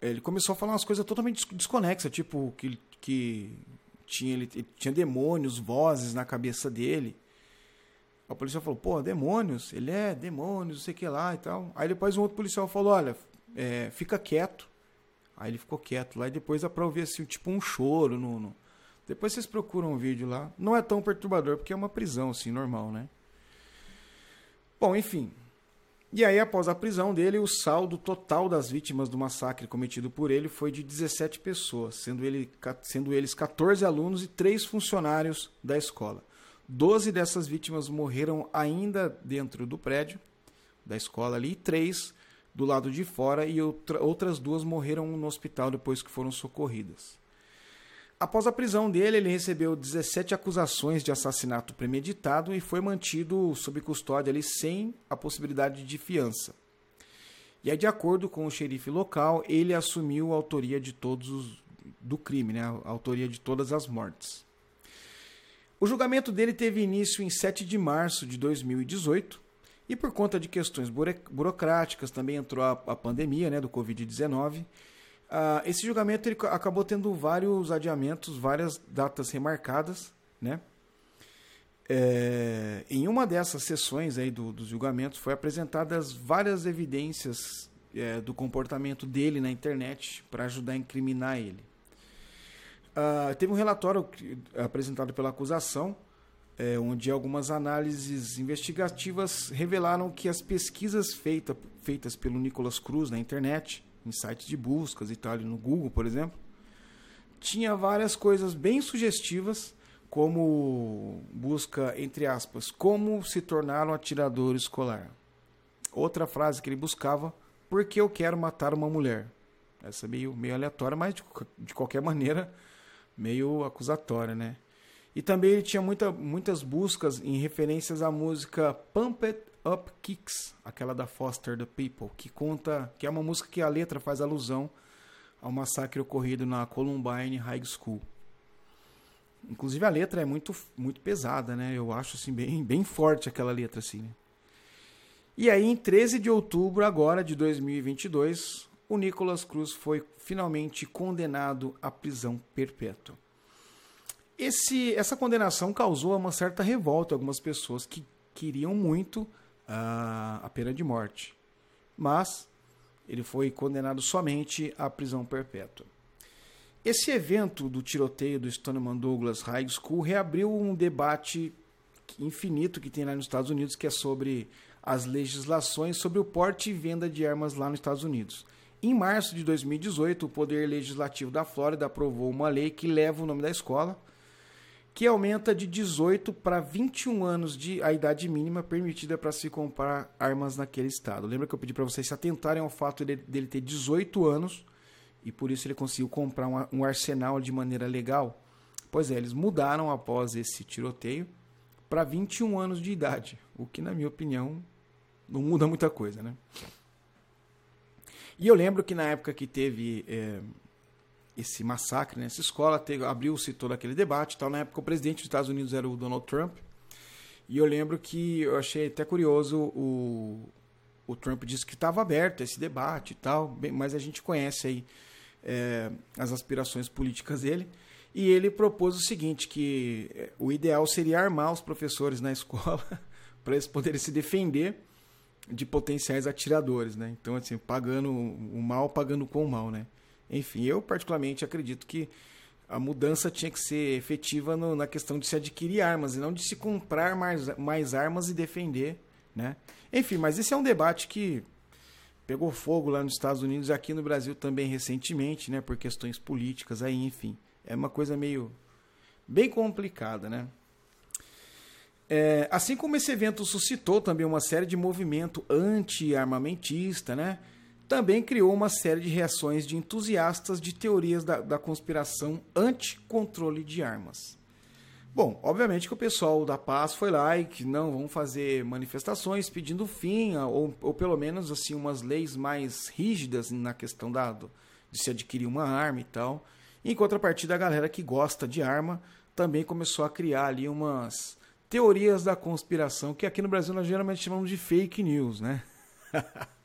ele 0.00 0.20
começou 0.20 0.52
a 0.52 0.56
falar 0.56 0.72
umas 0.72 0.84
coisas 0.84 1.04
totalmente 1.04 1.44
desconexas, 1.52 2.12
tipo 2.12 2.54
que, 2.56 2.78
que 3.00 3.58
tinha, 4.06 4.34
ele, 4.34 4.46
tinha 4.76 4.92
demônios, 4.92 5.58
vozes 5.58 6.14
na 6.14 6.24
cabeça 6.24 6.70
dele. 6.70 7.16
A 8.28 8.34
policial 8.34 8.62
falou, 8.62 8.78
pô, 8.78 9.02
demônios? 9.02 9.72
Ele 9.72 9.90
é, 9.90 10.14
demônios, 10.14 10.78
não 10.78 10.84
sei 10.84 10.94
o 10.94 10.96
que 10.96 11.08
lá 11.08 11.34
e 11.34 11.38
tal. 11.38 11.72
Aí 11.74 11.88
depois 11.88 12.16
um 12.16 12.22
outro 12.22 12.36
policial 12.36 12.68
falou, 12.68 12.92
olha, 12.92 13.16
é, 13.56 13.90
fica 13.90 14.18
quieto. 14.18 14.68
Aí 15.36 15.50
ele 15.50 15.58
ficou 15.58 15.78
quieto 15.78 16.18
lá 16.18 16.28
e 16.28 16.30
depois 16.30 16.62
dá 16.62 16.70
pra 16.70 16.84
ouvir 16.84 17.02
assim, 17.02 17.24
tipo 17.24 17.50
um 17.50 17.60
choro 17.60 18.18
no, 18.18 18.38
no... 18.38 18.56
Depois 19.06 19.32
vocês 19.32 19.46
procuram 19.46 19.92
um 19.92 19.98
vídeo 19.98 20.26
lá. 20.26 20.50
Não 20.56 20.76
é 20.76 20.80
tão 20.80 21.02
perturbador, 21.02 21.56
porque 21.56 21.72
é 21.72 21.76
uma 21.76 21.88
prisão, 21.88 22.30
assim, 22.30 22.50
normal, 22.50 22.90
né? 22.90 23.08
Bom, 24.80 24.94
enfim. 24.94 25.30
E 26.16 26.24
aí, 26.24 26.38
após 26.38 26.68
a 26.68 26.74
prisão 26.76 27.12
dele, 27.12 27.38
o 27.38 27.46
saldo 27.46 27.98
total 27.98 28.48
das 28.48 28.70
vítimas 28.70 29.08
do 29.08 29.18
massacre 29.18 29.66
cometido 29.66 30.08
por 30.08 30.30
ele 30.30 30.48
foi 30.48 30.70
de 30.70 30.82
17 30.82 31.40
pessoas, 31.40 31.96
sendo, 31.96 32.24
ele, 32.24 32.48
sendo 32.82 33.12
eles 33.12 33.34
14 33.34 33.84
alunos 33.84 34.22
e 34.22 34.28
3 34.28 34.64
funcionários 34.64 35.50
da 35.62 35.76
escola. 35.76 36.22
12 36.68 37.10
dessas 37.10 37.48
vítimas 37.48 37.88
morreram 37.88 38.48
ainda 38.52 39.08
dentro 39.24 39.66
do 39.66 39.76
prédio 39.76 40.20
da 40.86 40.96
escola 40.96 41.36
ali, 41.36 41.50
e 41.52 41.56
3 41.56 42.14
do 42.54 42.64
lado 42.64 42.90
de 42.92 43.04
fora, 43.04 43.44
e 43.44 43.60
outra, 43.60 44.00
outras 44.00 44.38
duas 44.38 44.62
morreram 44.62 45.08
no 45.16 45.26
hospital 45.26 45.70
depois 45.70 46.00
que 46.00 46.10
foram 46.10 46.30
socorridas. 46.30 47.18
Após 48.18 48.46
a 48.46 48.52
prisão 48.52 48.90
dele, 48.90 49.16
ele 49.16 49.28
recebeu 49.28 49.74
17 49.74 50.34
acusações 50.34 51.02
de 51.02 51.10
assassinato 51.10 51.74
premeditado 51.74 52.54
e 52.54 52.60
foi 52.60 52.80
mantido 52.80 53.54
sob 53.54 53.80
custódia 53.80 54.30
ali 54.30 54.42
sem 54.42 54.94
a 55.10 55.16
possibilidade 55.16 55.84
de 55.84 55.98
fiança. 55.98 56.54
E 57.62 57.70
aí, 57.70 57.76
de 57.76 57.86
acordo 57.86 58.28
com 58.28 58.46
o 58.46 58.50
xerife 58.50 58.90
local, 58.90 59.42
ele 59.48 59.74
assumiu 59.74 60.32
a 60.32 60.36
autoria 60.36 60.80
de 60.80 60.92
todos 60.92 61.28
os, 61.28 61.62
do 62.00 62.16
crime, 62.16 62.52
né? 62.52 62.62
a 62.62 62.88
autoria 62.88 63.28
de 63.28 63.40
todas 63.40 63.72
as 63.72 63.86
mortes. 63.86 64.44
O 65.80 65.86
julgamento 65.86 66.30
dele 66.30 66.52
teve 66.52 66.82
início 66.82 67.22
em 67.22 67.28
7 67.28 67.64
de 67.64 67.76
março 67.76 68.26
de 68.26 68.38
2018 68.38 69.40
e 69.88 69.96
por 69.96 70.12
conta 70.12 70.38
de 70.38 70.48
questões 70.48 70.88
burocráticas 70.88 72.10
também 72.10 72.36
entrou 72.36 72.64
a, 72.64 72.72
a 72.72 72.96
pandemia 72.96 73.50
né, 73.50 73.60
do 73.60 73.68
Covid-19 73.68 74.64
Uh, 75.30 75.62
esse 75.64 75.86
julgamento 75.86 76.28
ele 76.28 76.36
acabou 76.50 76.84
tendo 76.84 77.12
vários 77.14 77.72
adiamentos, 77.72 78.36
várias 78.36 78.80
datas 78.88 79.30
remarcadas, 79.30 80.12
né? 80.40 80.60
É, 81.86 82.84
em 82.88 83.06
uma 83.06 83.26
dessas 83.26 83.64
sessões 83.64 84.16
aí 84.16 84.30
do, 84.30 84.52
dos 84.52 84.68
julgamentos 84.68 85.18
foi 85.18 85.34
apresentadas 85.34 86.12
várias 86.12 86.64
evidências 86.64 87.70
é, 87.94 88.22
do 88.22 88.32
comportamento 88.32 89.04
dele 89.04 89.38
na 89.38 89.50
internet 89.50 90.24
para 90.30 90.44
ajudar 90.44 90.72
a 90.72 90.76
incriminar 90.76 91.38
ele. 91.38 91.62
Uh, 92.96 93.34
teve 93.34 93.52
um 93.52 93.56
relatório 93.56 94.08
apresentado 94.56 95.12
pela 95.12 95.28
acusação, 95.28 95.96
é, 96.56 96.78
onde 96.78 97.10
algumas 97.10 97.50
análises 97.50 98.38
investigativas 98.38 99.50
revelaram 99.50 100.10
que 100.10 100.28
as 100.28 100.40
pesquisas 100.40 101.12
feita, 101.12 101.56
feitas 101.82 102.14
pelo 102.14 102.38
Nicolas 102.38 102.78
Cruz 102.78 103.10
na 103.10 103.18
internet 103.18 103.84
em 104.04 104.12
sites 104.12 104.46
de 104.46 104.56
buscas 104.56 105.10
e 105.10 105.16
tal, 105.16 105.38
no 105.38 105.56
Google, 105.56 105.90
por 105.90 106.06
exemplo, 106.06 106.38
tinha 107.40 107.74
várias 107.76 108.16
coisas 108.16 108.54
bem 108.54 108.80
sugestivas, 108.80 109.74
como 110.08 111.24
busca, 111.32 111.92
entre 112.00 112.26
aspas, 112.26 112.70
como 112.70 113.22
se 113.24 113.40
tornar 113.40 113.88
um 113.88 113.92
atirador 113.92 114.54
escolar. 114.54 115.10
Outra 115.92 116.26
frase 116.26 116.62
que 116.62 116.68
ele 116.68 116.76
buscava, 116.76 117.34
porque 117.68 118.00
eu 118.00 118.08
quero 118.08 118.36
matar 118.36 118.72
uma 118.72 118.88
mulher. 118.88 119.26
Essa 119.82 120.06
é 120.06 120.08
meio, 120.08 120.34
meio 120.34 120.54
aleatória, 120.54 120.96
mas 120.96 121.14
de, 121.14 121.24
de 121.58 121.74
qualquer 121.74 122.00
maneira 122.02 122.52
meio 123.16 123.64
acusatória, 123.64 124.34
né? 124.34 124.56
E 125.14 125.22
também 125.22 125.52
ele 125.52 125.62
tinha 125.62 125.80
muita, 125.80 126.10
muitas 126.10 126.62
buscas 126.62 127.20
em 127.20 127.38
referências 127.38 128.02
à 128.02 128.10
música 128.10 128.74
Pump 128.74 129.24
It 129.24 129.40
Up 129.64 129.90
Kicks, 130.02 130.54
aquela 130.64 130.94
da 130.94 131.06
Foster 131.06 131.56
the 131.56 131.64
People, 131.64 132.10
que 132.16 132.28
conta, 132.28 132.92
que 132.98 133.06
é 133.06 133.10
uma 133.10 133.22
música 133.22 133.48
que 133.48 133.62
a 133.62 133.68
letra 133.68 134.00
faz 134.00 134.20
alusão 134.20 134.68
ao 135.40 135.52
massacre 135.52 136.00
ocorrido 136.00 136.44
na 136.44 136.66
Columbine 136.66 137.36
High 137.36 137.64
School. 137.64 138.02
Inclusive 139.48 139.84
a 139.84 139.90
letra 139.90 140.22
é 140.22 140.24
muito, 140.24 140.54
muito 140.76 141.00
pesada, 141.00 141.54
né? 141.54 141.74
Eu 141.76 141.92
acho 141.92 142.16
assim 142.16 142.32
bem, 142.32 142.64
bem 142.64 142.82
forte 142.82 143.28
aquela 143.28 143.52
letra 143.52 143.78
assim. 143.78 144.02
Né? 144.02 144.10
E 145.36 145.50
aí 145.50 145.64
em 145.64 145.76
13 145.76 146.18
de 146.18 146.30
outubro 146.30 146.84
agora 146.84 147.22
de 147.22 147.34
2022, 147.34 148.68
o 148.88 148.98
Nicolas 148.98 149.44
Cruz 149.44 149.72
foi 149.72 150.04
finalmente 150.16 150.86
condenado 150.86 151.74
à 151.80 151.90
prisão 151.90 152.40
perpétua. 152.54 153.16
Esse, 154.38 154.94
essa 154.94 155.16
condenação 155.16 155.72
causou 155.72 156.16
uma 156.16 156.32
certa 156.32 156.62
revolta 156.62 157.14
algumas 157.14 157.38
pessoas 157.38 157.86
que 157.86 158.04
queriam 158.34 158.74
muito 158.74 159.26
a, 159.66 160.40
a 160.42 160.50
pena 160.50 160.74
de 160.74 160.82
morte. 160.82 161.34
Mas 161.96 162.48
ele 163.08 163.22
foi 163.22 163.50
condenado 163.50 164.02
somente 164.02 164.74
à 164.76 164.90
prisão 164.90 165.24
perpétua. 165.24 165.86
Esse 166.84 167.10
evento 167.10 167.68
do 167.68 167.82
tiroteio 167.82 168.38
do 168.38 168.50
Stoneman 168.50 168.96
Douglas 168.96 169.40
High 169.40 169.68
School 169.68 170.00
reabriu 170.00 170.52
um 170.54 170.74
debate 170.74 171.52
infinito 172.18 172.80
que 172.80 172.90
tem 172.90 173.04
lá 173.04 173.14
nos 173.14 173.24
Estados 173.24 173.50
Unidos, 173.50 173.74
que 173.74 173.86
é 173.86 173.90
sobre 173.90 174.48
as 174.82 175.06
legislações 175.06 175.96
sobre 175.96 176.18
o 176.18 176.24
porte 176.24 176.68
e 176.68 176.72
venda 176.74 177.08
de 177.08 177.26
armas 177.26 177.54
lá 177.54 177.70
nos 177.70 177.78
Estados 177.78 178.04
Unidos. 178.04 178.44
Em 178.82 178.92
março 178.92 179.34
de 179.34 179.42
2018, 179.42 180.26
o 180.26 180.28
Poder 180.28 180.68
Legislativo 180.68 181.30
da 181.30 181.42
Flórida 181.42 181.86
aprovou 181.86 182.28
uma 182.28 182.50
lei 182.50 182.68
que 182.68 182.86
leva 182.86 183.22
o 183.22 183.26
nome 183.26 183.40
da 183.40 183.50
escola, 183.50 183.98
que 184.94 185.08
aumenta 185.08 185.52
de 185.52 185.66
18 185.66 186.32
para 186.32 186.60
21 186.60 187.24
anos 187.24 187.56
de 187.56 187.82
a 187.82 187.92
idade 187.92 188.28
mínima 188.28 188.62
permitida 188.62 189.18
para 189.18 189.32
se 189.32 189.50
comprar 189.50 190.14
armas 190.20 190.56
naquele 190.56 190.86
estado. 190.86 191.26
Lembra 191.26 191.48
que 191.48 191.54
eu 191.54 191.58
pedi 191.58 191.74
para 191.74 191.82
vocês 191.82 192.06
se 192.06 192.14
atentarem 192.14 192.62
ao 192.62 192.70
fato 192.70 193.04
dele, 193.04 193.24
dele, 193.26 193.48
ter 193.48 193.60
18 193.60 194.24
anos 194.24 194.64
e 195.24 195.32
por 195.32 195.50
isso 195.50 195.66
ele 195.66 195.74
conseguiu 195.74 196.08
comprar 196.08 196.46
um, 196.46 196.78
um 196.78 196.84
arsenal 196.84 197.40
de 197.40 197.50
maneira 197.50 197.88
legal? 197.88 198.40
Pois 198.88 199.10
é, 199.10 199.16
eles 199.16 199.32
mudaram 199.32 199.90
após 199.90 200.36
esse 200.36 200.62
tiroteio 200.62 201.26
para 201.90 202.04
21 202.04 202.56
anos 202.56 202.80
de 202.80 202.92
idade, 202.92 203.36
o 203.56 203.66
que, 203.66 203.82
na 203.82 203.92
minha 203.92 204.06
opinião, 204.06 204.62
não 205.28 205.42
muda 205.42 205.66
muita 205.66 205.90
coisa, 205.90 206.22
né? 206.22 206.36
E 208.38 208.46
eu 208.46 208.54
lembro 208.54 208.84
que 208.84 208.94
na 208.94 209.04
época 209.04 209.32
que 209.32 209.46
teve 209.46 210.04
é, 210.06 210.40
esse 211.36 211.64
massacre 211.64 212.20
nessa 212.20 212.40
escola, 212.40 212.82
abriu-se 213.08 213.52
todo 213.52 213.72
aquele 213.72 213.94
debate 213.94 214.38
tal. 214.38 214.48
Na 214.48 214.58
época 214.58 214.80
o 214.80 214.82
presidente 214.82 215.16
dos 215.16 215.24
Estados 215.24 215.48
Unidos 215.48 215.72
era 215.72 215.88
o 215.88 215.96
Donald 215.96 216.26
Trump. 216.26 216.56
E 217.48 217.58
eu 217.58 217.66
lembro 217.66 217.98
que 217.98 218.40
eu 218.40 218.56
achei 218.56 218.86
até 218.86 219.04
curioso 219.04 219.58
o, 219.58 220.48
o 221.06 221.14
Trump 221.14 221.44
disse 221.44 221.66
que 221.66 221.74
estava 221.74 222.00
aberto 222.00 222.42
esse 222.42 222.58
debate 222.58 223.12
e 223.12 223.14
tal, 223.16 223.58
mas 223.72 223.94
a 223.94 223.98
gente 223.98 224.22
conhece 224.22 224.66
aí 224.66 224.84
é, 225.42 225.90
as 226.16 226.32
aspirações 226.32 226.88
políticas 226.88 227.42
dele. 227.42 227.68
E 228.14 228.28
ele 228.30 228.48
propôs 228.48 228.96
o 228.96 229.00
seguinte, 229.00 229.48
que 229.48 230.10
é, 230.14 230.32
o 230.38 230.52
ideal 230.52 230.86
seria 230.86 231.20
armar 231.20 231.52
os 231.52 231.60
professores 231.60 232.20
na 232.20 232.30
escola 232.32 232.82
para 233.42 233.54
eles 233.54 233.66
poderem 233.66 233.98
se 233.98 234.10
defender 234.10 234.76
de 235.50 235.66
potenciais 235.66 236.26
atiradores, 236.26 236.96
né? 236.96 237.14
Então, 237.20 237.36
assim, 237.36 237.58
pagando 237.58 238.10
o 238.10 238.62
mal, 238.62 238.88
pagando 238.88 239.26
com 239.26 239.44
o 239.44 239.50
mal, 239.50 239.70
né? 239.70 239.86
Enfim, 240.30 240.64
eu 240.64 240.80
particularmente 240.80 241.44
acredito 241.44 241.86
que 241.86 242.08
a 242.68 242.78
mudança 242.78 243.30
tinha 243.30 243.50
que 243.50 243.60
ser 243.60 243.96
efetiva 243.96 244.56
no, 244.56 244.74
na 244.74 244.86
questão 244.86 245.18
de 245.18 245.26
se 245.26 245.36
adquirir 245.36 245.80
armas 245.80 246.16
e 246.16 246.18
não 246.18 246.32
de 246.32 246.42
se 246.42 246.56
comprar 246.56 247.14
mais, 247.14 247.56
mais 247.58 247.94
armas 247.94 248.28
e 248.28 248.34
defender, 248.34 248.98
né? 249.34 249.56
Enfim, 249.92 250.16
mas 250.16 250.38
esse 250.38 250.52
é 250.52 250.56
um 250.56 250.62
debate 250.62 251.06
que 251.06 251.42
pegou 252.26 252.50
fogo 252.50 252.90
lá 252.90 253.02
nos 253.02 253.12
Estados 253.12 253.42
Unidos 253.42 253.68
e 253.68 253.72
aqui 253.72 253.92
no 253.92 254.02
Brasil 254.02 254.34
também 254.34 254.66
recentemente, 254.68 255.50
né? 255.50 255.60
Por 255.60 255.76
questões 255.76 256.18
políticas 256.18 256.82
aí, 256.82 257.04
enfim. 257.04 257.36
É 257.66 257.74
uma 257.74 257.90
coisa 257.90 258.16
meio 258.16 258.50
bem 259.28 259.48
complicada, 259.48 260.28
né? 260.28 260.48
É, 262.08 262.48
assim 262.50 262.76
como 262.76 262.96
esse 262.96 263.10
evento 263.10 263.44
suscitou 263.44 264.00
também 264.00 264.26
uma 264.26 264.40
série 264.40 264.66
de 264.66 264.76
movimento 264.76 265.44
anti-armamentista, 265.48 267.16
né? 267.16 267.38
Também 267.88 268.22
criou 268.22 268.52
uma 268.52 268.68
série 268.68 269.00
de 269.00 269.08
reações 269.08 269.66
de 269.66 269.76
entusiastas 269.76 270.60
de 270.60 270.74
teorias 270.74 271.24
da, 271.24 271.40
da 271.40 271.58
conspiração 271.58 272.40
anti-controle 272.54 273.62
de 273.62 273.82
armas. 273.82 274.38
Bom, 275.14 275.38
obviamente 275.44 275.86
que 275.86 275.94
o 275.94 275.96
pessoal 275.96 276.44
da 276.44 276.58
paz 276.58 276.92
foi 276.92 277.10
lá 277.10 277.38
e 277.38 277.44
que 277.44 277.64
não 277.64 277.92
vão 277.92 278.08
fazer 278.08 278.64
manifestações 278.64 279.48
pedindo 279.48 279.86
fim, 279.86 280.36
ou, 280.36 280.74
ou 280.80 280.92
pelo 280.92 281.16
menos 281.16 281.52
assim 281.52 281.72
umas 281.72 282.02
leis 282.02 282.34
mais 282.34 282.88
rígidas 282.88 283.50
na 283.52 283.72
questão 283.72 284.10
da, 284.10 284.32
de 284.32 284.48
se 285.02 285.10
adquirir 285.10 285.46
uma 285.46 285.64
arma 285.64 286.00
e 286.00 286.04
tal. 286.04 286.44
Em 286.84 286.96
contrapartida, 286.96 287.54
a 287.54 287.58
galera 287.58 287.88
que 287.88 288.02
gosta 288.02 288.48
de 288.48 288.60
arma 288.60 289.00
também 289.36 289.62
começou 289.62 290.04
a 290.04 290.10
criar 290.10 290.46
ali 290.46 290.68
umas 290.68 291.38
teorias 291.70 292.24
da 292.24 292.34
conspiração, 292.34 293.14
que 293.14 293.24
aqui 293.24 293.40
no 293.40 293.48
Brasil 293.48 293.72
nós 293.72 293.86
geralmente 293.86 294.22
chamamos 294.22 294.50
de 294.50 294.56
fake 294.56 295.02
news, 295.02 295.40
né? 295.40 295.62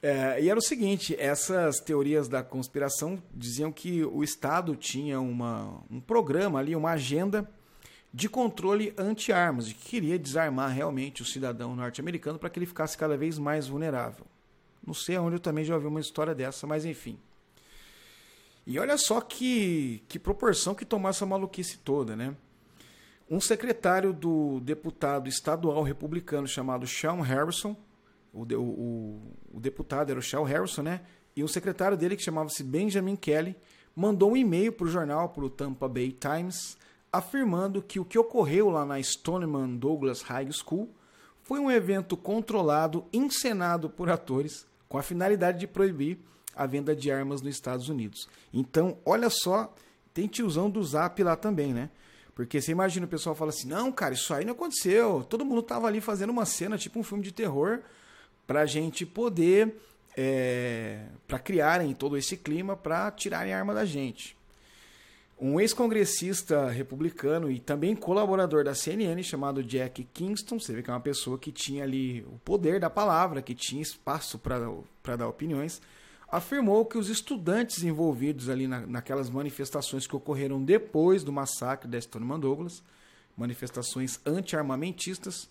é, 0.00 0.40
e 0.40 0.48
era 0.48 0.58
o 0.58 0.62
seguinte, 0.62 1.16
essas 1.18 1.80
teorias 1.80 2.28
da 2.28 2.42
conspiração 2.42 3.20
diziam 3.34 3.72
que 3.72 4.04
o 4.04 4.22
Estado 4.22 4.76
tinha 4.76 5.20
uma, 5.20 5.82
um 5.90 6.00
programa 6.00 6.60
ali, 6.60 6.76
uma 6.76 6.92
agenda 6.92 7.50
de 8.14 8.28
controle 8.28 8.94
anti-armas, 8.96 9.66
de 9.66 9.74
que 9.74 9.90
queria 9.90 10.18
desarmar 10.18 10.70
realmente 10.70 11.20
o 11.20 11.24
cidadão 11.24 11.74
norte-americano 11.74 12.38
para 12.38 12.48
que 12.48 12.58
ele 12.58 12.66
ficasse 12.66 12.96
cada 12.96 13.16
vez 13.16 13.38
mais 13.38 13.66
vulnerável. 13.66 14.24
Não 14.86 14.94
sei 14.94 15.18
onde 15.18 15.36
eu 15.36 15.40
também 15.40 15.64
já 15.64 15.74
ouvi 15.74 15.86
uma 15.86 16.00
história 16.00 16.34
dessa, 16.34 16.66
mas 16.66 16.84
enfim. 16.84 17.18
E 18.66 18.78
olha 18.78 18.96
só 18.96 19.20
que, 19.20 20.02
que 20.08 20.18
proporção 20.18 20.74
que 20.74 20.84
tomou 20.84 21.10
essa 21.10 21.26
maluquice 21.26 21.78
toda, 21.78 22.14
né? 22.14 22.34
Um 23.28 23.40
secretário 23.40 24.12
do 24.12 24.60
deputado 24.60 25.28
estadual 25.28 25.82
republicano 25.82 26.46
chamado 26.46 26.86
Sean 26.86 27.20
Harrison, 27.22 27.76
o, 28.42 28.62
o, 28.62 29.36
o 29.54 29.60
deputado 29.60 30.10
era 30.10 30.18
o 30.18 30.22
Sean 30.22 30.44
Harrison, 30.44 30.82
né? 30.82 31.00
E 31.34 31.42
o 31.42 31.48
secretário 31.48 31.96
dele, 31.96 32.16
que 32.16 32.22
chamava-se 32.22 32.62
Benjamin 32.62 33.16
Kelly, 33.16 33.56
mandou 33.94 34.32
um 34.32 34.36
e-mail 34.36 34.72
para 34.72 34.86
o 34.86 34.90
jornal, 34.90 35.28
para 35.28 35.44
o 35.44 35.50
Tampa 35.50 35.88
Bay 35.88 36.12
Times, 36.12 36.76
afirmando 37.12 37.82
que 37.82 37.98
o 37.98 38.04
que 38.04 38.18
ocorreu 38.18 38.70
lá 38.70 38.84
na 38.84 39.00
Stoneman 39.00 39.76
Douglas 39.76 40.22
High 40.22 40.50
School 40.52 40.94
foi 41.42 41.58
um 41.58 41.70
evento 41.70 42.16
controlado, 42.16 43.06
encenado 43.12 43.88
por 43.88 44.10
atores, 44.10 44.66
com 44.88 44.98
a 44.98 45.02
finalidade 45.02 45.58
de 45.58 45.66
proibir 45.66 46.18
a 46.54 46.66
venda 46.66 46.94
de 46.94 47.10
armas 47.10 47.40
nos 47.40 47.54
Estados 47.54 47.88
Unidos. 47.88 48.28
Então, 48.52 48.98
olha 49.04 49.30
só, 49.30 49.74
tem 50.12 50.26
tiozão 50.26 50.68
do 50.68 50.82
Zap 50.82 51.22
lá 51.22 51.36
também, 51.36 51.72
né? 51.72 51.90
Porque 52.34 52.60
você 52.60 52.72
imagina 52.72 53.06
o 53.06 53.08
pessoal 53.08 53.34
fala 53.34 53.50
assim: 53.50 53.66
não, 53.66 53.90
cara, 53.90 54.14
isso 54.14 54.32
aí 54.32 54.44
não 54.44 54.52
aconteceu. 54.52 55.24
Todo 55.28 55.44
mundo 55.44 55.62
tava 55.62 55.86
ali 55.86 56.00
fazendo 56.00 56.30
uma 56.30 56.44
cena, 56.44 56.78
tipo 56.78 56.98
um 56.98 57.02
filme 57.02 57.22
de 57.22 57.32
terror, 57.32 57.80
pra 58.48 58.66
gente 58.66 59.06
poder. 59.06 59.76
É, 60.20 61.04
para 61.28 61.38
criarem 61.38 61.94
todo 61.94 62.16
esse 62.16 62.36
clima 62.36 62.74
para 62.74 63.08
tirarem 63.12 63.52
a 63.52 63.58
arma 63.58 63.72
da 63.72 63.84
gente. 63.84 64.36
Um 65.40 65.60
ex-congressista 65.60 66.68
republicano 66.68 67.48
e 67.48 67.60
também 67.60 67.94
colaborador 67.94 68.64
da 68.64 68.74
CNN, 68.74 69.22
chamado 69.22 69.62
Jack 69.62 70.02
Kingston, 70.12 70.58
você 70.58 70.72
vê 70.72 70.82
que 70.82 70.90
é 70.90 70.92
uma 70.92 70.98
pessoa 70.98 71.38
que 71.38 71.52
tinha 71.52 71.84
ali 71.84 72.22
o 72.22 72.40
poder 72.44 72.80
da 72.80 72.90
palavra, 72.90 73.40
que 73.40 73.54
tinha 73.54 73.80
espaço 73.80 74.40
para 74.40 75.16
dar 75.16 75.28
opiniões, 75.28 75.80
afirmou 76.28 76.84
que 76.84 76.98
os 76.98 77.08
estudantes 77.08 77.84
envolvidos 77.84 78.48
ali 78.48 78.66
na, 78.66 78.80
naquelas 78.80 79.30
manifestações 79.30 80.04
que 80.04 80.16
ocorreram 80.16 80.60
depois 80.60 81.22
do 81.22 81.32
massacre 81.32 81.88
da 81.88 82.00
Stoneman 82.00 82.40
Douglas, 82.40 82.82
manifestações 83.36 84.18
anti-armamentistas, 84.26 85.48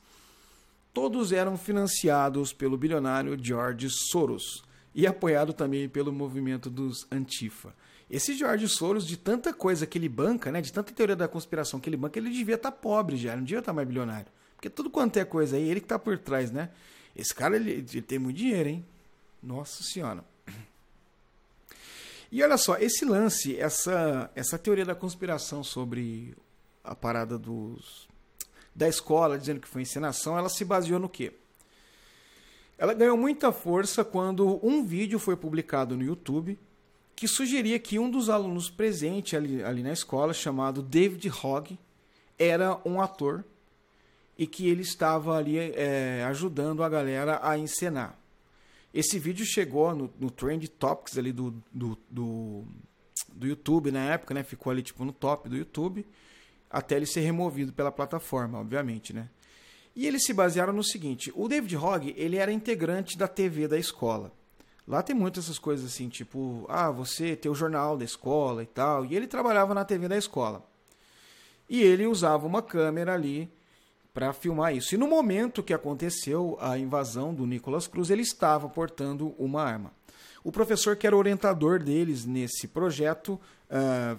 todos 0.97 1.31
eram 1.31 1.55
financiados 1.55 2.51
pelo 2.51 2.75
bilionário 2.75 3.37
George 3.39 3.87
Soros 3.87 4.63
e 4.95 5.05
apoiado 5.05 5.53
também 5.53 5.87
pelo 5.87 6.11
movimento 6.11 6.71
dos 6.71 7.05
Antifa. 7.11 7.71
Esse 8.09 8.33
George 8.33 8.67
Soros, 8.67 9.05
de 9.05 9.15
tanta 9.15 9.53
coisa 9.53 9.85
que 9.85 9.95
ele 9.95 10.09
banca, 10.09 10.51
né, 10.51 10.59
de 10.59 10.73
tanta 10.73 10.91
teoria 10.91 11.15
da 11.15 11.27
conspiração 11.27 11.79
que 11.79 11.87
ele 11.87 11.97
banca, 11.97 12.17
ele 12.17 12.31
devia 12.31 12.55
estar 12.55 12.71
tá 12.71 12.75
pobre 12.75 13.15
já, 13.15 13.35
não 13.35 13.43
devia 13.43 13.59
estar 13.59 13.71
tá 13.71 13.75
mais 13.75 13.87
bilionário. 13.87 14.25
Porque 14.55 14.71
tudo 14.71 14.89
quanto 14.89 15.17
é 15.17 15.23
coisa 15.23 15.55
aí, 15.55 15.69
ele 15.69 15.81
que 15.81 15.85
está 15.85 15.99
por 15.99 16.17
trás, 16.17 16.49
né? 16.49 16.71
Esse 17.15 17.35
cara, 17.35 17.55
ele, 17.55 17.73
ele 17.73 18.01
tem 18.01 18.17
muito 18.17 18.37
dinheiro, 18.37 18.67
hein? 18.67 18.85
Nossa 19.43 19.83
Senhora. 19.83 20.25
E 22.31 22.41
olha 22.41 22.57
só, 22.57 22.75
esse 22.75 23.05
lance, 23.05 23.55
essa, 23.55 24.31
essa 24.33 24.57
teoria 24.57 24.83
da 24.83 24.95
conspiração 24.95 25.63
sobre 25.63 26.35
a 26.83 26.95
parada 26.95 27.37
dos, 27.37 28.09
da 28.77 28.87
escola, 28.87 29.37
dizendo 29.37 29.59
que 29.59 29.67
foi 29.67 29.81
encenação, 29.81 30.37
ela 30.37 30.47
se 30.47 30.63
baseou 30.63 30.99
no 30.99 31.09
quê? 31.09 31.33
Ela 32.77 32.93
ganhou 32.93 33.17
muita 33.17 33.51
força 33.51 34.05
quando 34.05 34.63
um 34.63 34.85
vídeo 34.85 35.17
foi 35.17 35.35
publicado 35.35 35.97
no 35.97 36.03
YouTube 36.03 36.57
que 37.15 37.27
sugeria 37.27 37.79
que 37.79 37.97
um 37.97 38.11
dos 38.11 38.29
alunos 38.29 38.69
presente 38.69 39.35
ali, 39.35 39.63
ali 39.63 39.81
na 39.81 39.91
escola, 39.91 40.35
chamado 40.35 40.83
David 40.83 41.27
Hogg, 41.43 41.75
era 42.37 42.79
um 42.85 43.01
ator 43.01 43.43
e 44.37 44.45
que 44.45 44.69
ele 44.69 44.83
estava 44.83 45.35
ali 45.35 45.57
é, 45.57 46.23
ajudando 46.27 46.83
a 46.83 46.89
galera 46.89 47.39
a 47.41 47.57
encenar. 47.57 48.15
Esse 48.93 49.17
vídeo 49.17 49.43
chegou 49.43 49.95
no, 49.95 50.13
no 50.19 50.29
Trend 50.29 50.67
Topics 50.67 51.17
ali 51.17 51.31
do, 51.31 51.51
do, 51.73 51.97
do, 52.07 52.63
do, 53.33 53.47
YouTube 53.47 53.89
na 53.89 54.13
época, 54.13 54.35
né? 54.35 54.43
Ficou 54.43 54.71
ali 54.71 54.83
tipo 54.83 55.03
no 55.03 55.11
top 55.11 55.49
do 55.49 55.57
YouTube, 55.57 56.05
até 56.69 56.95
ele 56.95 57.05
ser 57.05 57.21
removido 57.21 57.73
pela 57.73 57.91
plataforma, 57.91 58.59
obviamente, 58.59 59.13
né? 59.13 59.29
E 59.95 60.05
eles 60.05 60.25
se 60.25 60.33
basearam 60.33 60.73
no 60.73 60.83
seguinte: 60.83 61.31
o 61.35 61.47
David 61.47 61.75
Hogg 61.75 62.13
ele 62.15 62.37
era 62.37 62.51
integrante 62.51 63.17
da 63.17 63.27
TV 63.27 63.67
da 63.67 63.77
escola. 63.77 64.31
Lá 64.87 65.01
tem 65.03 65.15
muitas 65.15 65.45
essas 65.45 65.59
coisas 65.59 65.91
assim, 65.91 66.07
tipo, 66.07 66.65
ah, 66.69 66.89
você 66.89 67.35
tem 67.35 67.51
o 67.51 67.55
jornal 67.55 67.97
da 67.97 68.05
escola 68.05 68.63
e 68.63 68.65
tal. 68.65 69.05
E 69.05 69.15
ele 69.15 69.27
trabalhava 69.27 69.73
na 69.73 69.83
TV 69.83 70.07
da 70.07 70.17
escola. 70.17 70.63
E 71.69 71.81
ele 71.81 72.07
usava 72.07 72.47
uma 72.47 72.61
câmera 72.61 73.13
ali 73.13 73.51
para 74.13 74.31
filmar 74.31 74.73
isso. 74.75 74.95
E 74.95 74.97
no 74.97 75.07
momento 75.07 75.61
que 75.61 75.73
aconteceu 75.73 76.57
a 76.61 76.77
invasão 76.77 77.33
do 77.33 77.45
Nicolas 77.45 77.85
Cruz, 77.85 78.09
ele 78.09 78.21
estava 78.21 78.69
portando 78.69 79.35
uma 79.37 79.61
arma. 79.61 79.91
O 80.43 80.51
professor, 80.51 80.95
que 80.95 81.05
era 81.05 81.17
orientador 81.17 81.83
deles 81.83 82.23
nesse 82.23 82.67
projeto, 82.67 83.39
uh, 83.69 84.17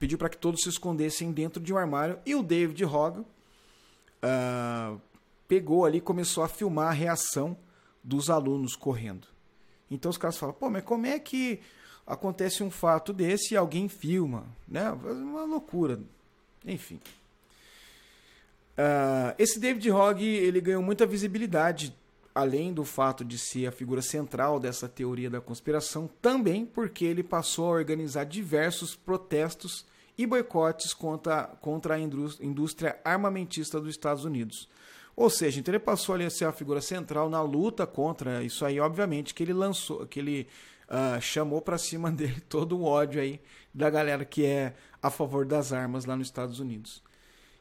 pediu 0.00 0.16
para 0.16 0.30
que 0.30 0.38
todos 0.38 0.62
se 0.62 0.68
escondessem 0.70 1.30
dentro 1.30 1.62
de 1.62 1.72
um 1.72 1.76
armário 1.76 2.18
e 2.24 2.34
o 2.34 2.42
David 2.42 2.82
Hogg 2.86 3.20
uh, 3.20 5.00
pegou 5.46 5.84
ali 5.84 5.98
e 5.98 6.00
começou 6.00 6.42
a 6.42 6.48
filmar 6.48 6.88
a 6.88 6.92
reação 6.92 7.56
dos 8.02 8.30
alunos 8.30 8.74
correndo. 8.74 9.28
Então 9.90 10.10
os 10.10 10.16
caras 10.16 10.38
falam, 10.38 10.54
pô, 10.54 10.70
mas 10.70 10.82
como 10.84 11.04
é 11.04 11.18
que 11.18 11.60
acontece 12.06 12.62
um 12.62 12.70
fato 12.70 13.12
desse 13.12 13.52
e 13.52 13.56
alguém 13.58 13.88
filma? 13.88 14.46
Né? 14.66 14.90
Uma 14.90 15.44
loucura. 15.44 16.00
Enfim. 16.64 16.98
Uh, 18.78 19.34
esse 19.38 19.60
David 19.60 19.90
Hogg 19.90 20.24
ele 20.24 20.62
ganhou 20.62 20.82
muita 20.82 21.04
visibilidade, 21.04 21.94
além 22.34 22.72
do 22.72 22.84
fato 22.84 23.24
de 23.24 23.38
ser 23.38 23.66
a 23.66 23.72
figura 23.72 24.02
central 24.02 24.60
dessa 24.60 24.88
teoria 24.88 25.28
da 25.28 25.40
conspiração, 25.40 26.08
também 26.20 26.64
porque 26.64 27.04
ele 27.04 27.22
passou 27.22 27.66
a 27.66 27.76
organizar 27.76 28.24
diversos 28.24 28.94
protestos 28.94 29.84
e 30.16 30.26
boicotes 30.26 30.92
contra, 30.92 31.44
contra 31.60 31.94
a 31.94 31.98
indústria 31.98 32.98
armamentista 33.04 33.80
dos 33.80 33.90
Estados 33.90 34.24
Unidos. 34.24 34.68
Ou 35.16 35.28
seja, 35.28 35.60
então 35.60 35.72
ele 35.72 35.78
passou 35.80 36.14
a 36.14 36.30
ser 36.30 36.44
a 36.44 36.52
figura 36.52 36.80
central 36.80 37.28
na 37.28 37.42
luta 37.42 37.86
contra 37.86 38.42
isso 38.42 38.64
aí, 38.64 38.78
obviamente, 38.78 39.34
que 39.34 39.42
ele 39.42 39.52
lançou, 39.52 40.06
que 40.06 40.20
ele 40.20 40.46
uh, 40.88 41.20
chamou 41.20 41.60
para 41.60 41.78
cima 41.78 42.10
dele 42.12 42.40
todo 42.48 42.78
o 42.78 42.84
ódio 42.84 43.20
aí 43.20 43.40
da 43.72 43.90
galera 43.90 44.24
que 44.24 44.44
é 44.44 44.74
a 45.02 45.10
favor 45.10 45.44
das 45.44 45.72
armas 45.72 46.04
lá 46.04 46.16
nos 46.16 46.28
Estados 46.28 46.60
Unidos. 46.60 47.02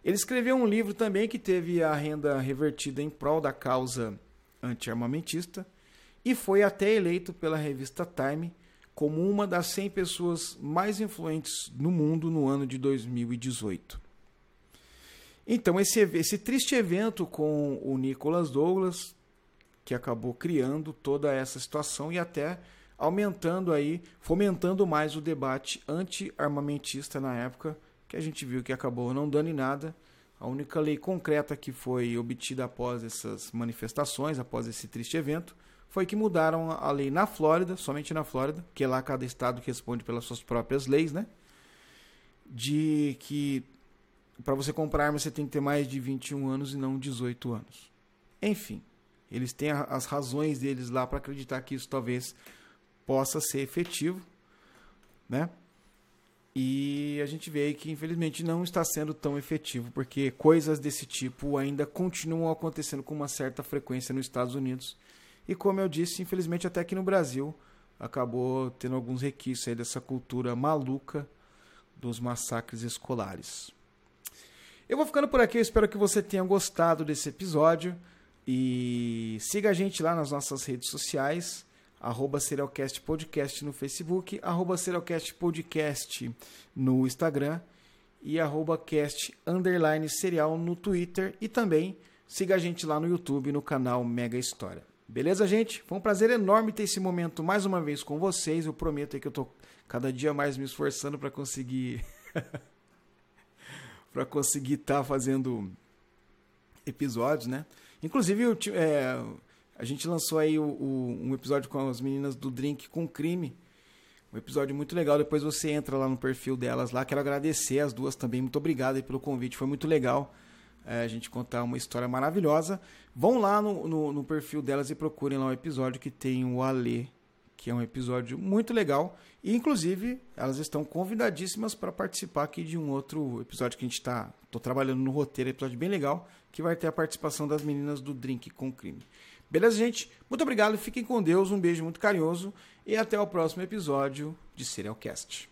Ele 0.03 0.15
escreveu 0.15 0.55
um 0.55 0.65
livro 0.65 0.93
também 0.93 1.27
que 1.27 1.37
teve 1.37 1.83
a 1.83 1.93
renda 1.93 2.39
revertida 2.39 3.01
em 3.01 3.09
prol 3.09 3.41
da 3.41 3.51
causa 3.51 4.17
anti-armamentista 4.61 5.65
e 6.23 6.35
foi 6.35 6.63
até 6.63 6.93
eleito 6.93 7.33
pela 7.33 7.57
revista 7.57 8.05
Time 8.05 8.53
como 8.93 9.29
uma 9.29 9.47
das 9.47 9.67
100 9.67 9.89
pessoas 9.91 10.57
mais 10.59 10.99
influentes 10.99 11.71
no 11.75 11.89
mundo 11.89 12.29
no 12.29 12.47
ano 12.47 12.67
de 12.67 12.77
2018. 12.77 13.99
Então, 15.47 15.79
esse, 15.79 16.01
esse 16.01 16.37
triste 16.37 16.75
evento 16.75 17.25
com 17.25 17.79
o 17.81 17.97
Nicholas 17.97 18.51
Douglas, 18.51 19.15
que 19.85 19.95
acabou 19.95 20.33
criando 20.33 20.91
toda 20.91 21.33
essa 21.33 21.59
situação 21.59 22.11
e 22.11 22.19
até 22.19 22.59
aumentando 22.97 23.71
aí, 23.71 24.01
fomentando 24.19 24.85
mais 24.85 25.15
o 25.15 25.21
debate 25.21 25.81
anti-armamentista 25.87 27.19
na 27.19 27.35
época, 27.35 27.77
que 28.07 28.17
a 28.17 28.19
gente 28.19 28.45
viu 28.45 28.61
que 28.61 28.73
acabou 28.73 29.13
não 29.13 29.29
dando 29.29 29.49
em 29.49 29.53
nada. 29.53 29.95
A 30.39 30.47
única 30.47 30.79
lei 30.79 30.97
concreta 30.97 31.55
que 31.57 31.71
foi 31.71 32.17
obtida 32.17 32.63
após 32.65 33.03
essas 33.03 33.51
manifestações, 33.51 34.39
após 34.39 34.67
esse 34.67 34.87
triste 34.87 35.17
evento, 35.17 35.55
foi 35.89 36.05
que 36.05 36.15
mudaram 36.15 36.71
a 36.71 36.91
lei 36.91 37.11
na 37.11 37.25
Flórida, 37.25 37.75
somente 37.75 38.13
na 38.13 38.23
Flórida, 38.23 38.65
que 38.73 38.85
lá 38.85 39.01
cada 39.01 39.25
estado 39.25 39.61
responde 39.65 40.03
pelas 40.03 40.23
suas 40.23 40.41
próprias 40.41 40.87
leis, 40.87 41.11
né? 41.11 41.25
De 42.45 43.17
que 43.19 43.63
para 44.43 44.55
você 44.55 44.71
comprar 44.71 45.07
arma 45.07 45.19
você 45.19 45.29
tem 45.29 45.45
que 45.45 45.51
ter 45.51 45.59
mais 45.59 45.87
de 45.87 45.99
21 45.99 46.47
anos 46.47 46.73
e 46.73 46.77
não 46.77 46.97
18 46.97 47.53
anos. 47.53 47.91
Enfim, 48.41 48.81
eles 49.31 49.51
têm 49.51 49.71
as 49.71 50.05
razões 50.05 50.59
deles 50.59 50.89
lá 50.89 51.05
para 51.05 51.17
acreditar 51.17 51.61
que 51.61 51.75
isso 51.75 51.89
talvez 51.89 52.33
possa 53.05 53.41
ser 53.41 53.59
efetivo, 53.59 54.21
né? 55.27 55.49
E 56.55 57.19
a 57.21 57.25
gente 57.25 57.49
vê 57.49 57.65
aí 57.65 57.73
que 57.73 57.91
infelizmente 57.91 58.43
não 58.43 58.63
está 58.63 58.83
sendo 58.83 59.13
tão 59.13 59.37
efetivo, 59.37 59.91
porque 59.91 60.31
coisas 60.31 60.79
desse 60.79 61.05
tipo 61.05 61.57
ainda 61.57 61.85
continuam 61.85 62.51
acontecendo 62.51 63.03
com 63.03 63.13
uma 63.13 63.27
certa 63.27 63.61
frequência 63.61 64.13
nos 64.13 64.25
Estados 64.25 64.55
Unidos. 64.55 64.97
E 65.47 65.55
como 65.55 65.79
eu 65.79 65.87
disse, 65.87 66.21
infelizmente 66.21 66.67
até 66.67 66.81
aqui 66.81 66.95
no 66.95 67.03
Brasil 67.03 67.53
acabou 67.99 68.71
tendo 68.71 68.95
alguns 68.95 69.21
requisitos 69.21 69.67
aí 69.67 69.75
dessa 69.75 70.01
cultura 70.01 70.55
maluca 70.55 71.27
dos 71.95 72.19
massacres 72.19 72.81
escolares. 72.81 73.71
Eu 74.87 74.97
vou 74.97 75.05
ficando 75.05 75.27
por 75.27 75.39
aqui, 75.39 75.59
espero 75.59 75.87
que 75.87 75.97
você 75.97 76.21
tenha 76.21 76.43
gostado 76.43 77.05
desse 77.05 77.29
episódio 77.29 77.95
e 78.47 79.37
siga 79.39 79.69
a 79.69 79.73
gente 79.73 80.01
lá 80.01 80.15
nas 80.15 80.31
nossas 80.31 80.65
redes 80.65 80.89
sociais 80.89 81.65
arroba 81.99 82.39
Serialcast 82.39 83.01
Podcast 83.01 83.65
no 83.65 83.73
Facebook, 83.73 84.39
arroba 84.41 84.77
Serialcast 84.77 85.33
Podcast 85.33 86.31
no 86.75 87.05
Instagram 87.05 87.59
e 88.21 88.39
arroba 88.39 88.77
cast 88.77 89.33
underline 89.45 90.07
serial 90.09 90.57
no 90.57 90.75
Twitter 90.75 91.35
e 91.41 91.47
também 91.47 91.97
siga 92.27 92.55
a 92.55 92.57
gente 92.57 92.85
lá 92.85 92.99
no 92.99 93.07
YouTube 93.07 93.51
no 93.51 93.61
canal 93.61 94.03
Mega 94.03 94.37
História. 94.37 94.83
Beleza, 95.07 95.47
gente? 95.47 95.81
Foi 95.83 95.97
um 95.97 96.01
prazer 96.01 96.29
enorme 96.29 96.71
ter 96.71 96.83
esse 96.83 96.99
momento 96.99 97.43
mais 97.43 97.65
uma 97.65 97.81
vez 97.81 98.03
com 98.03 98.19
vocês. 98.19 98.65
Eu 98.65 98.73
prometo 98.73 99.19
que 99.19 99.27
eu 99.27 99.31
tô 99.31 99.47
cada 99.87 100.13
dia 100.13 100.33
mais 100.33 100.55
me 100.55 100.65
esforçando 100.65 101.17
para 101.17 101.31
conseguir 101.31 102.05
para 104.13 104.25
conseguir 104.25 104.75
estar 104.75 104.99
tá 104.99 105.03
fazendo 105.03 105.71
episódios, 106.85 107.47
né? 107.47 107.65
Inclusive, 108.01 108.43
eu, 108.43 108.57
é, 108.73 109.19
a 109.79 109.85
gente 109.85 110.05
lançou 110.09 110.37
aí 110.37 110.59
o, 110.59 110.63
o, 110.63 111.19
um 111.21 111.33
episódio 111.33 111.69
com 111.69 111.87
as 111.87 112.01
meninas 112.01 112.35
do 112.35 112.51
Drink 112.51 112.89
com 112.89 113.07
Crime. 113.07 113.55
Um 114.33 114.37
episódio 114.37 114.75
muito 114.75 114.93
legal. 114.93 115.17
Depois 115.17 115.41
você 115.41 115.71
entra 115.71 115.95
lá 115.95 116.09
no 116.09 116.17
perfil 116.17 116.57
delas 116.57 116.91
lá. 116.91 117.05
Quero 117.05 117.21
agradecer 117.21 117.79
as 117.79 117.93
duas 117.93 118.13
também. 118.13 118.41
Muito 118.41 118.57
obrigado 118.57 119.01
pelo 119.01 119.21
convite. 119.21 119.55
Foi 119.55 119.65
muito 119.65 119.87
legal 119.87 120.35
é, 120.85 121.01
a 121.01 121.07
gente 121.07 121.29
contar 121.29 121.63
uma 121.63 121.77
história 121.77 122.09
maravilhosa. 122.09 122.81
Vão 123.15 123.39
lá 123.39 123.61
no, 123.61 123.87
no, 123.87 124.11
no, 124.11 124.21
perfil 124.21 124.61
delas 124.61 124.89
e 124.89 124.95
procurem 124.95 125.37
lá 125.37 125.45
o 125.45 125.53
episódio 125.53 125.97
que 125.97 126.11
tem 126.11 126.43
o 126.43 126.61
Alê, 126.61 127.05
que 127.55 127.69
é 127.69 127.73
um 127.73 127.81
episódio 127.81 128.37
muito 128.37 128.73
legal. 128.73 129.17
E, 129.41 129.55
inclusive, 129.55 130.19
elas 130.35 130.57
estão 130.57 130.83
convidadíssimas 130.83 131.73
para 131.73 131.89
participar 131.89 132.43
aqui 132.43 132.65
de 132.65 132.77
um 132.77 132.89
outro 132.89 133.39
episódio 133.39 133.77
que 133.77 133.85
a 133.85 133.87
gente 133.87 133.99
está. 133.99 134.29
Estou 134.43 134.59
trabalhando 134.59 134.99
no 134.99 135.11
roteiro, 135.11 135.51
episódio 135.51 135.79
bem 135.79 135.87
legal, 135.87 136.27
que 136.51 136.61
vai 136.61 136.75
ter 136.75 136.87
a 136.87 136.91
participação 136.91 137.47
das 137.47 137.61
meninas 137.61 138.01
do 138.01 138.13
Drink 138.13 138.49
com 138.49 138.69
Crime. 138.69 139.05
Beleza, 139.49 139.75
gente? 139.75 140.11
Muito 140.29 140.41
obrigado, 140.41 140.77
fiquem 140.77 141.03
com 141.03 141.23
Deus, 141.23 141.49
um 141.51 141.59
beijo 141.59 141.83
muito 141.83 141.99
carinhoso 141.99 142.53
e 142.85 142.95
até 142.95 143.19
o 143.19 143.25
próximo 143.25 143.63
episódio 143.63 144.37
de 144.55 144.63
Serialcast. 144.63 145.49